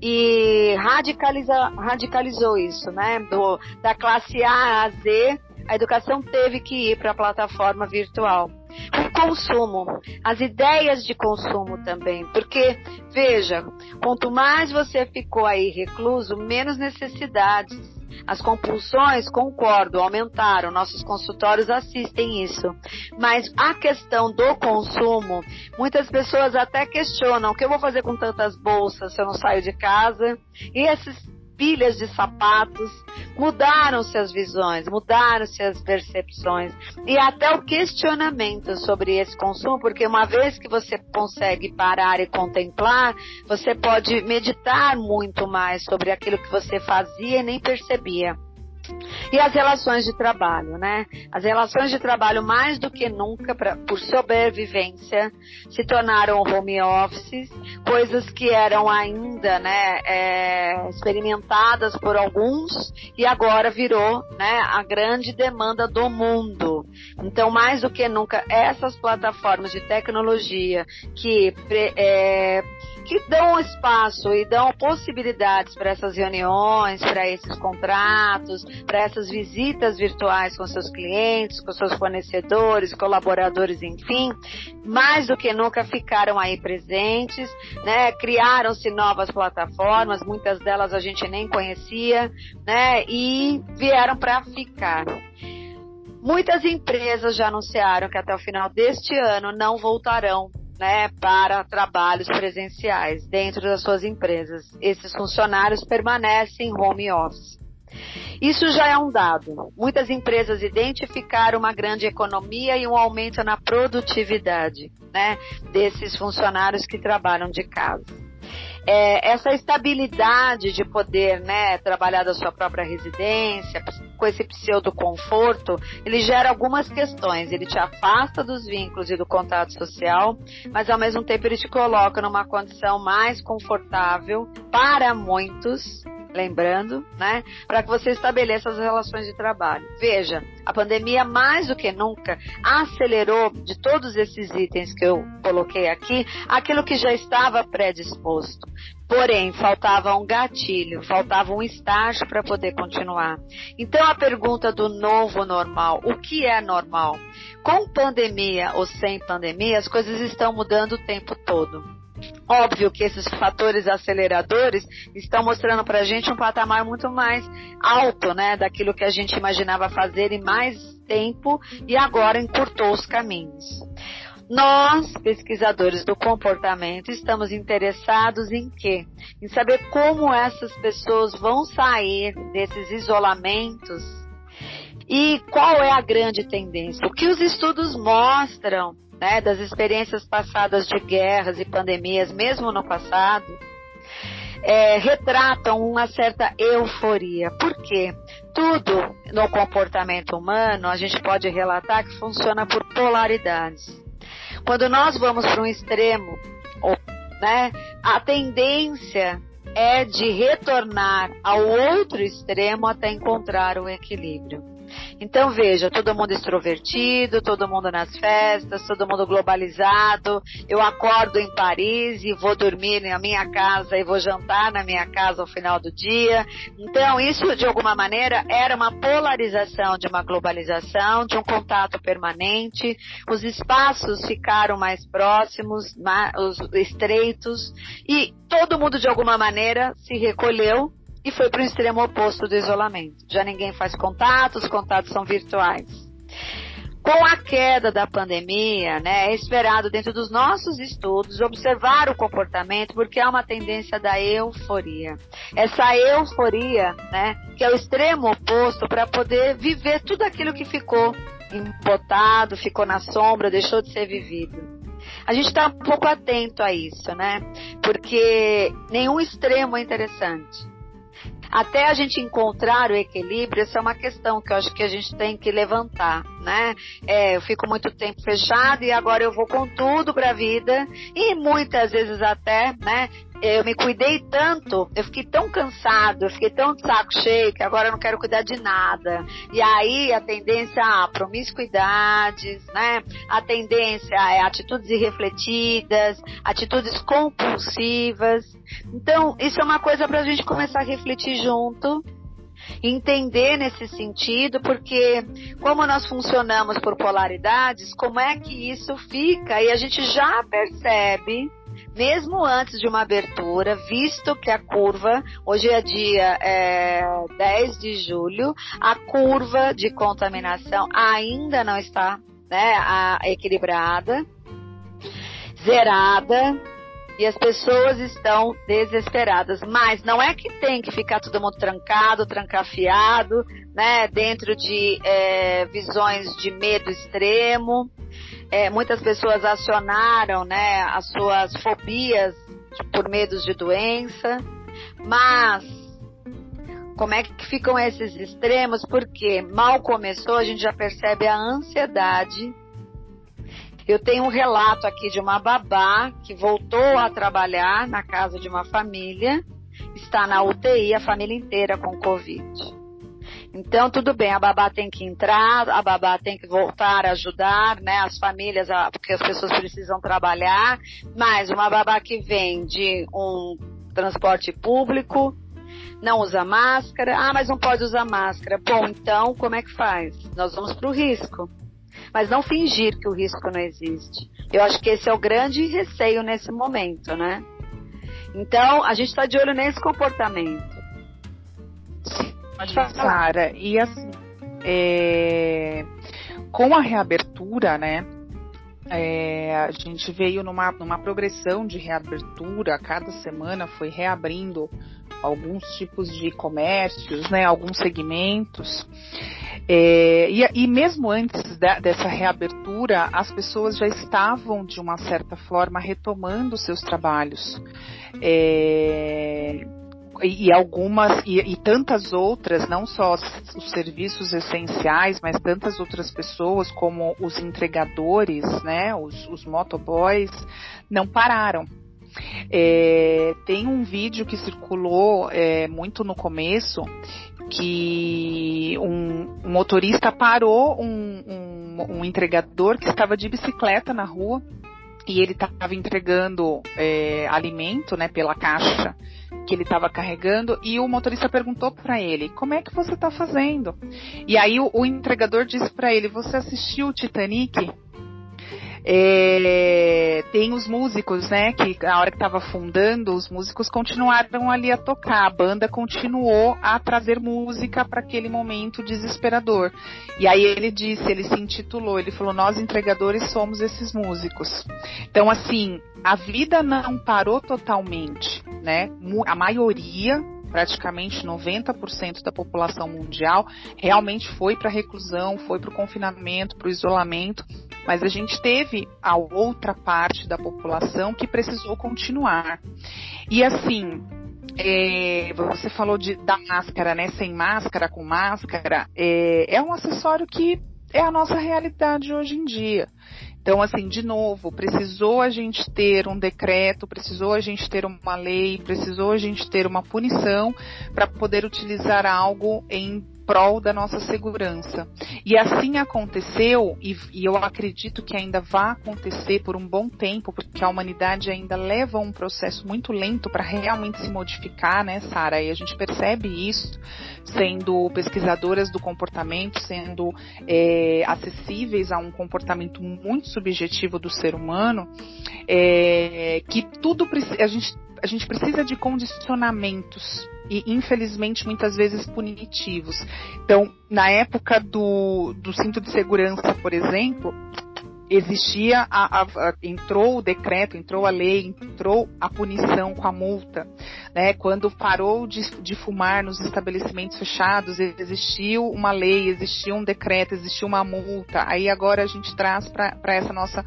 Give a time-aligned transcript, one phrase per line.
[0.00, 3.20] e radicaliza, radicalizou isso, né?
[3.30, 5.38] Do, da classe A a Z
[5.70, 8.50] a educação teve que ir para a plataforma virtual.
[8.50, 9.86] O consumo,
[10.24, 12.76] as ideias de consumo também, porque
[13.12, 13.64] veja,
[14.02, 17.78] quanto mais você ficou aí recluso, menos necessidades.
[18.26, 20.72] As compulsões, concordo, aumentaram.
[20.72, 22.66] Nossos consultórios assistem isso.
[23.18, 25.40] Mas a questão do consumo,
[25.78, 29.34] muitas pessoas até questionam: o que eu vou fazer com tantas bolsas se eu não
[29.34, 30.36] saio de casa?
[30.74, 31.16] E esses
[31.60, 32.90] pilhas de sapatos,
[33.36, 36.72] mudaram-se as visões, mudaram-se as percepções
[37.06, 42.26] e até o questionamento sobre esse consumo, porque uma vez que você consegue parar e
[42.26, 43.14] contemplar,
[43.46, 48.34] você pode meditar muito mais sobre aquilo que você fazia e nem percebia.
[49.32, 51.06] E as relações de trabalho, né?
[51.32, 55.32] As relações de trabalho, mais do que nunca, pra, por sobrevivência,
[55.70, 57.48] se tornaram home offices,
[57.86, 62.70] coisas que eram ainda, né, é, experimentadas por alguns
[63.16, 66.84] e agora virou, né, a grande demanda do mundo.
[67.22, 71.54] Então, mais do que nunca, essas plataformas de tecnologia que
[71.96, 72.62] é,
[73.04, 79.96] que dão espaço e dão possibilidades para essas reuniões, para esses contratos, para essas visitas
[79.96, 84.32] virtuais com seus clientes, com seus fornecedores, colaboradores, enfim,
[84.84, 87.50] mais do que nunca ficaram aí presentes,
[87.84, 88.12] né?
[88.12, 92.30] Criaram-se novas plataformas, muitas delas a gente nem conhecia,
[92.66, 93.04] né?
[93.08, 95.04] E vieram para ficar.
[96.22, 102.26] Muitas empresas já anunciaram que até o final deste ano não voltarão né, para trabalhos
[102.26, 104.64] presenciais dentro das suas empresas.
[104.80, 107.60] Esses funcionários permanecem em home office.
[108.40, 109.70] Isso já é um dado.
[109.76, 115.36] Muitas empresas identificaram uma grande economia e um aumento na produtividade né,
[115.70, 118.29] desses funcionários que trabalham de casa.
[118.86, 123.82] É, essa estabilidade de poder né, trabalhar da sua própria residência,
[124.16, 127.52] com esse pseudo conforto, ele gera algumas questões.
[127.52, 130.38] Ele te afasta dos vínculos e do contato social,
[130.72, 137.42] mas ao mesmo tempo ele te coloca numa condição mais confortável para muitos lembrando, né,
[137.66, 139.86] para que você estabeleça as relações de trabalho.
[139.98, 145.88] Veja, a pandemia mais do que nunca acelerou de todos esses itens que eu coloquei
[145.88, 148.68] aqui, aquilo que já estava predisposto.
[149.08, 153.38] Porém, faltava um gatilho, faltava um estágio para poder continuar.
[153.76, 157.18] Então, a pergunta do novo normal: o que é normal?
[157.64, 161.99] Com pandemia ou sem pandemia, as coisas estão mudando o tempo todo.
[162.48, 164.84] Óbvio que esses fatores aceleradores
[165.14, 167.48] estão mostrando para a gente um patamar muito mais
[167.82, 173.06] alto, né, daquilo que a gente imaginava fazer em mais tempo e agora encurtou os
[173.06, 173.64] caminhos.
[174.50, 179.06] Nós, pesquisadores do comportamento, estamos interessados em quê?
[179.40, 184.02] Em saber como essas pessoas vão sair desses isolamentos
[185.08, 187.06] e qual é a grande tendência.
[187.06, 192.82] O que os estudos mostram né, das experiências passadas de guerras e pandemias, mesmo no
[192.82, 193.46] passado,
[194.62, 197.50] é, retratam uma certa euforia.
[197.58, 198.14] Por quê?
[198.54, 203.86] Tudo no comportamento humano a gente pode relatar que funciona por polaridades.
[204.66, 206.38] Quando nós vamos para um extremo,
[207.40, 207.72] né,
[208.02, 209.40] a tendência
[209.74, 214.69] é de retornar ao outro extremo até encontrar o equilíbrio.
[215.20, 220.42] Então veja, todo mundo extrovertido, todo mundo nas festas, todo mundo globalizado.
[220.68, 225.06] Eu acordo em Paris e vou dormir na minha casa e vou jantar na minha
[225.06, 226.46] casa ao final do dia.
[226.78, 232.96] Então isso de alguma maneira era uma polarização de uma globalização, de um contato permanente.
[233.28, 235.84] Os espaços ficaram mais próximos,
[236.36, 237.72] os estreitos
[238.08, 240.92] e todo mundo de alguma maneira se recolheu
[241.24, 243.16] e foi para o extremo oposto do isolamento.
[243.30, 245.86] Já ninguém faz contatos, os contatos são virtuais.
[247.02, 252.92] Com a queda da pandemia, né, é esperado dentro dos nossos estudos observar o comportamento
[252.94, 255.16] porque há uma tendência da euforia.
[255.56, 261.14] Essa euforia, né, que é o extremo oposto para poder viver tudo aquilo que ficou
[261.50, 264.80] embotado, ficou na sombra, deixou de ser vivido.
[265.26, 267.40] A gente está um pouco atento a isso, né?
[267.82, 270.69] Porque nenhum extremo é interessante
[271.50, 274.88] até a gente encontrar o equilíbrio, essa é uma questão que eu acho que a
[274.88, 276.74] gente tem que levantar, né?
[277.06, 280.86] É, eu fico muito tempo fechado e agora eu vou com tudo para a vida
[281.14, 283.08] e muitas vezes até, né?
[283.42, 287.62] Eu me cuidei tanto, eu fiquei tão cansado, eu fiquei tão de saco cheio que
[287.62, 289.24] agora eu não quero cuidar de nada.
[289.52, 293.02] E aí a tendência a promiscuidades, né?
[293.28, 298.44] A tendência é atitudes irrefletidas, atitudes compulsivas.
[298.92, 302.02] Então, isso é uma coisa para a gente começar a refletir junto
[302.82, 305.24] entender nesse sentido, porque
[305.60, 309.62] como nós funcionamos por polaridades, como é que isso fica?
[309.62, 311.50] E a gente já percebe
[311.94, 317.02] mesmo antes de uma abertura, visto que a curva, hoje é dia é,
[317.36, 322.18] 10 de julho, a curva de contaminação ainda não está
[322.50, 324.24] né, a, equilibrada,
[325.64, 326.60] zerada,
[327.20, 329.60] e as pessoas estão desesperadas.
[329.60, 335.66] Mas não é que tem que ficar todo mundo trancado, trancafiado, né, dentro de é,
[335.66, 337.88] visões de medo extremo
[338.50, 342.34] é, muitas pessoas acionaram né, as suas fobias
[342.92, 344.38] por medos de doença,
[344.98, 345.64] mas
[346.96, 348.82] como é que ficam esses extremos?
[348.88, 352.52] Porque mal começou, a gente já percebe a ansiedade.
[353.86, 358.48] Eu tenho um relato aqui de uma babá que voltou a trabalhar na casa de
[358.48, 359.42] uma família,
[359.94, 362.80] está na UTI, a família inteira com Covid.
[363.52, 367.80] Então, tudo bem, a babá tem que entrar, a babá tem que voltar a ajudar,
[367.80, 370.78] né, as famílias, porque as pessoas precisam trabalhar,
[371.16, 373.56] mas uma babá que vem de um
[373.92, 375.34] transporte público,
[376.00, 378.58] não usa máscara, ah, mas não pode usar máscara.
[378.64, 380.16] Bom, então, como é que faz?
[380.34, 381.50] Nós vamos para o risco.
[382.12, 384.30] Mas não fingir que o risco não existe.
[384.52, 387.42] Eu acho que esse é o grande receio nesse momento, né?
[388.34, 390.80] Então, a gente está de olho nesse comportamento.
[392.56, 394.10] Pode Sara, e assim,
[394.62, 395.84] é,
[396.52, 398.04] com a reabertura, né?
[398.88, 404.68] É, a gente veio numa, numa progressão de reabertura, cada semana foi reabrindo
[405.22, 408.86] alguns tipos de comércios, né, alguns segmentos.
[409.68, 415.36] É, e, e, mesmo antes da, dessa reabertura, as pessoas já estavam, de uma certa
[415.36, 417.60] forma, retomando seus trabalhos.
[418.20, 419.64] É,
[420.22, 426.70] e algumas e, e, tantas outras, não só os serviços essenciais, mas tantas outras pessoas
[426.72, 430.30] como os entregadores, né, os, os motoboys,
[430.90, 431.66] não pararam.
[432.50, 436.82] É, tem um vídeo que circulou é, muito no começo
[437.50, 444.40] que um, um motorista parou um, um, um entregador que estava de bicicleta na rua
[445.06, 448.94] e ele estava entregando é, alimento, né, pela caixa
[449.46, 453.10] que ele estava carregando e o motorista perguntou para ele: "Como é que você está
[453.10, 453.74] fazendo?"
[454.26, 457.70] E aí o, o entregador disse para ele: "Você assistiu o Titanic?"
[458.84, 461.52] É, tem os músicos, né?
[461.52, 465.26] Que na hora que estava fundando, os músicos continuaram ali a tocar.
[465.26, 469.72] A banda continuou a trazer música para aquele momento desesperador.
[470.18, 474.64] E aí ele disse, ele se intitulou, ele falou: Nós entregadores somos esses músicos.
[475.10, 478.90] Então, assim, a vida não parou totalmente, né?
[479.26, 485.74] A maioria praticamente 90% da população mundial realmente foi para a reclusão, foi para o
[485.74, 487.44] confinamento, para o isolamento,
[487.86, 492.60] mas a gente teve a outra parte da população que precisou continuar.
[493.30, 494.02] E assim,
[494.56, 497.08] é, você falou de, da máscara, né?
[497.10, 500.60] Sem máscara, com máscara, é, é um acessório que
[500.92, 502.88] é a nossa realidade hoje em dia.
[503.40, 508.14] Então, assim, de novo, precisou a gente ter um decreto, precisou a gente ter uma
[508.14, 510.54] lei, precisou a gente ter uma punição
[510.94, 514.88] para poder utilizar algo em prol da nossa segurança.
[515.24, 520.32] E assim aconteceu, e, e, eu acredito que ainda vai acontecer por um bom tempo,
[520.32, 525.40] porque a humanidade ainda leva um processo muito lento para realmente se modificar, né, Sara?
[525.40, 526.76] E a gente percebe isso
[527.24, 530.12] sendo pesquisadoras do comportamento, sendo
[530.48, 534.88] é, acessíveis a um comportamento muito subjetivo do ser humano,
[535.46, 542.96] é, que tudo a gente a gente precisa de condicionamentos e infelizmente muitas vezes punitivos.
[543.44, 547.32] Então, na época do, do cinto de segurança, por exemplo,
[548.10, 553.12] existia a, a, a, entrou o decreto, entrou a lei, entrou a punição com a
[553.12, 553.64] multa,
[554.12, 554.34] né?
[554.34, 560.66] Quando parou de, de fumar nos estabelecimentos fechados, existiu uma lei, existiu um decreto, existiu
[560.66, 561.44] uma multa.
[561.46, 563.64] Aí agora a gente traz para essa nossa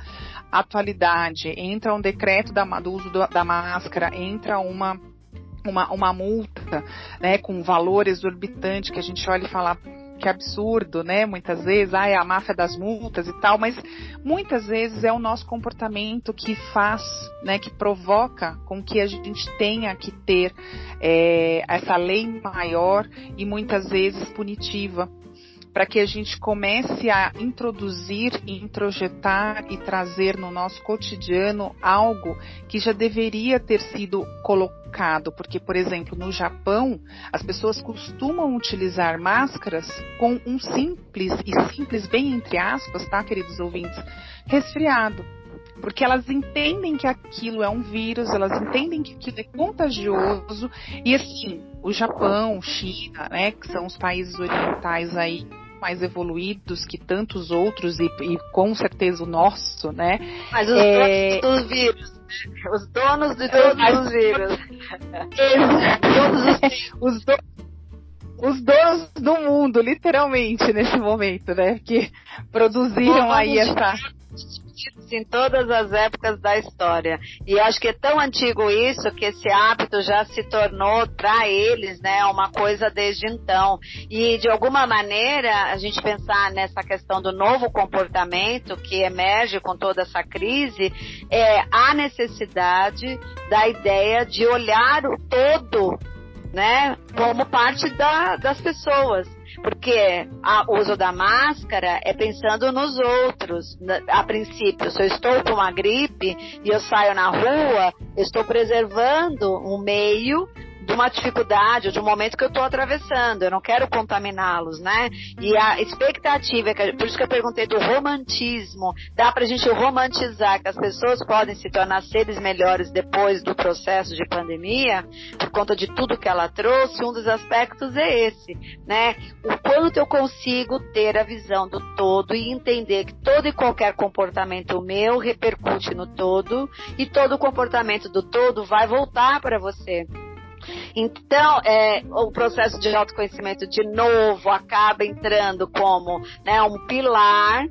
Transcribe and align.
atualidade, 0.52 1.48
entra 1.58 1.96
um 1.96 2.02
decreto 2.02 2.52
da, 2.52 2.65
do 2.82 2.91
uso 2.91 3.10
do, 3.10 3.26
da 3.26 3.46
máscara, 3.46 4.12
entra 4.13 4.60
uma 4.60 5.00
uma, 5.69 5.91
uma 5.93 6.13
multa, 6.13 6.53
né, 7.20 7.38
com 7.38 7.62
valor 7.62 8.08
exorbitante 8.08 8.92
que 8.92 9.00
a 9.00 9.04
gente 9.04 9.30
olha 9.30 9.46
e 9.46 9.50
fala 9.50 9.78
que 10.24 10.30
absurdo, 10.30 11.04
né? 11.04 11.26
Muitas 11.26 11.66
vezes, 11.66 11.94
ah, 11.94 12.08
é 12.08 12.16
a 12.16 12.24
máfia 12.24 12.56
das 12.56 12.78
multas 12.78 13.28
e 13.28 13.34
tal, 13.42 13.58
mas 13.58 13.76
muitas 14.24 14.66
vezes 14.66 15.04
é 15.04 15.12
o 15.12 15.20
nosso 15.20 15.46
comportamento 15.46 16.34
que 16.34 16.56
faz, 16.72 17.02
né, 17.44 17.60
que 17.60 17.70
provoca 17.70 18.56
com 18.66 18.82
que 18.82 19.02
a 19.02 19.06
gente 19.06 19.52
tenha 19.58 19.94
que 19.96 20.12
ter 20.12 20.54
é, 21.02 21.64
essa 21.68 21.98
lei 21.98 22.26
maior 22.42 23.06
e 23.38 23.46
muitas 23.46 23.90
vezes 23.90 24.30
punitiva 24.30 25.10
para 25.74 25.88
que 25.88 26.00
a 26.00 26.06
gente 26.06 26.40
comece 26.40 27.10
a 27.10 27.32
introduzir, 27.40 28.40
introjetar 28.46 29.66
e 29.72 29.78
trazer 29.78 30.38
no 30.38 30.52
nosso 30.52 30.82
cotidiano 30.84 31.76
algo 31.82 32.38
que 32.70 32.78
já 32.78 32.92
deveria 32.92 33.60
ter 33.60 33.82
sido 33.82 34.24
colocado, 34.44 35.32
porque, 35.32 35.60
por 35.60 35.76
exemplo, 35.76 36.16
no 36.16 36.32
Japão, 36.32 37.00
as 37.32 37.42
pessoas 37.42 37.82
costumam 37.82 38.56
utilizar 38.56 39.20
máscaras 39.20 39.88
com 40.20 40.40
um 40.46 40.60
simples, 40.60 41.34
e 41.44 41.74
simples 41.74 42.06
bem 42.06 42.34
entre 42.34 42.58
aspas, 42.58 43.10
tá, 43.10 43.24
queridos 43.24 43.60
ouvintes, 43.60 43.98
resfriado. 44.46 45.26
Porque 45.82 46.04
elas 46.04 46.30
entendem 46.30 46.96
que 46.96 47.08
aquilo 47.08 47.64
é 47.64 47.68
um 47.68 47.82
vírus, 47.82 48.30
elas 48.30 48.52
entendem 48.62 49.02
que 49.02 49.16
aquilo 49.16 49.40
é 49.40 49.44
contagioso. 49.44 50.70
E 51.04 51.16
assim, 51.16 51.64
o 51.82 51.92
Japão, 51.92 52.62
China, 52.62 53.28
né, 53.30 53.52
que 53.52 53.68
são 53.68 53.88
os 53.88 53.98
países 53.98 54.38
orientais 54.40 55.18
aí 55.18 55.46
mais 55.84 56.02
evoluídos 56.02 56.86
que 56.86 56.98
tantos 56.98 57.52
outros 57.52 58.00
e, 58.00 58.06
e 58.06 58.38
com 58.54 58.74
certeza 58.74 59.22
o 59.22 59.28
nosso, 59.28 59.91
né? 59.91 60.17
Mas 60.50 60.69
os 60.69 60.78
é... 60.78 61.41
donos 61.41 61.63
do 61.63 61.67
vírus, 61.67 62.13
né? 62.13 62.72
os 62.74 62.88
donos 62.88 63.36
de 63.36 63.50
todos 63.52 63.76
Mas... 63.76 64.00
os 64.00 64.12
vírus. 64.13 64.60
os, 67.02 67.15
os, 67.17 67.26
do... 67.26 67.38
os 68.48 68.62
donos 68.62 69.12
do 69.15 69.41
mundo, 69.41 69.82
literalmente, 69.82 70.72
nesse 70.72 70.98
momento, 70.98 71.54
né? 71.54 71.78
Que 71.84 72.10
produziram 72.50 73.30
aí 73.30 73.60
essa 73.60 73.93
em 75.12 75.24
todas 75.24 75.69
as 75.69 75.91
épocas 75.91 76.39
da 76.39 76.58
história. 76.58 77.19
E 77.46 77.60
acho 77.60 77.80
que 77.80 77.88
é 77.88 77.93
tão 77.93 78.19
antigo 78.19 78.69
isso 78.69 79.12
que 79.12 79.26
esse 79.26 79.50
hábito 79.50 80.02
já 80.02 80.26
se 80.26 80.43
tornou 80.43 81.08
para 81.15 81.48
eles, 81.48 82.02
né, 82.02 82.26
uma 82.26 82.52
coisa 82.52 82.89
desde 82.89 83.28
então. 83.28 83.80
E 84.10 84.38
de 84.38 84.50
alguma 84.50 84.88
maneira, 84.88 85.72
a 85.72 85.78
gente 85.78 86.02
pensar 86.02 86.52
nessa 86.52 86.82
questão 86.82 87.22
do 87.22 87.32
novo 87.32 87.72
comportamento 87.72 88.76
que 88.78 89.02
emerge 89.02 89.60
com 89.60 89.78
toda 89.78 90.02
essa 90.02 90.24
crise, 90.24 90.91
é 91.30 91.63
a 91.72 91.93
necessidade 91.93 93.19
da 93.50 93.67
ideia 93.67 94.26
de 94.26 94.46
olhar 94.46 95.06
o 95.06 95.17
todo, 95.30 95.98
né, 96.54 96.98
como 97.15 97.46
parte 97.46 97.89
da, 97.91 98.36
das 98.38 98.60
pessoas. 98.62 99.28
Porque 99.63 100.28
o 100.67 100.78
uso 100.78 100.97
da 100.97 101.13
máscara 101.13 102.02
é 102.04 102.13
pensando 102.13 102.71
nos 102.71 102.99
outros. 102.99 103.78
A 104.10 104.23
princípio, 104.23 104.91
se 104.91 105.02
eu 105.02 105.08
estou 105.08 105.41
com 105.43 105.54
uma 105.54 105.71
gripe 105.71 106.36
e 106.63 106.69
eu 106.69 106.82
saio 106.82 107.15
na 107.15 107.30
rua, 107.30 107.93
eu 108.17 108.23
estou 108.23 108.43
preservando 108.43 109.56
um 109.65 109.78
meio 109.78 110.47
de 110.86 110.93
uma 110.93 111.10
dificuldade, 111.10 111.91
de 111.91 112.00
um 112.00 112.04
momento 112.04 112.38
que 112.38 112.43
eu 112.43 112.50
estou 112.50 112.63
atravessando. 112.63 113.43
Eu 113.43 113.52
não 113.52 113.62
quero 113.62 113.88
contaminá-los, 113.88 114.80
né? 114.80 115.10
E 115.39 115.56
a 115.58 115.82
expectativa, 115.82 116.69
é 116.69 116.91
por 116.93 117.08
isso 117.08 117.17
que 117.17 117.24
eu 117.24 117.28
perguntei 117.28 117.67
do 117.67 117.80
romantismo, 117.80 118.93
dá 119.15 119.32
para 119.32 119.43
a 119.43 119.48
gente 119.48 119.67
romantizar 119.69 120.62
que 120.62 120.67
as 120.67 120.76
pessoas 120.76 121.26
podem 121.26 121.56
se 121.56 121.69
tornar 121.69 122.02
seres 122.04 122.39
melhores 122.39 122.91
depois 122.91 123.43
do 123.43 123.56
processo 123.56 124.15
de 124.15 124.28
pandemia, 124.28 125.06
por 125.39 125.50
conta 125.52 125.76
de 125.76 125.88
tudo 125.88 126.17
que 126.17 126.28
ela 126.28 126.50
trouxe. 126.50 127.04
Um 127.04 127.13
dos 127.13 127.28
aspectos 127.28 127.96
é 127.96 128.28
esse, 128.28 128.54
né? 128.86 129.15
O 129.43 129.58
quanto 129.58 129.98
eu 129.98 130.06
consigo 130.06 130.80
ter 130.91 131.17
a 131.17 131.24
visão 131.24 131.67
do 131.67 131.80
todo 131.96 132.36
e 132.36 132.52
entender 132.52 133.06
que 133.06 133.13
todo 133.13 133.48
e 133.48 133.54
qualquer 133.54 133.93
comportamento 133.96 134.82
meu 134.82 135.17
repercute 135.17 135.96
no 135.96 136.08
todo 136.08 136.69
e 136.98 137.06
todo 137.06 137.38
comportamento 137.38 138.10
do 138.10 138.22
todo 138.22 138.65
vai 138.65 138.88
voltar 138.88 139.39
para 139.41 139.60
você 139.60 140.06
Então, 140.95 141.60
é, 141.65 142.04
o 142.10 142.32
processo 142.32 142.80
de 142.80 142.93
autoconhecimento, 142.95 143.67
de 143.67 143.84
novo, 143.84 144.49
acaba 144.49 145.04
entrando 145.06 145.67
como 145.67 146.21
né, 146.45 146.62
um 146.63 146.86
pilar 146.88 147.65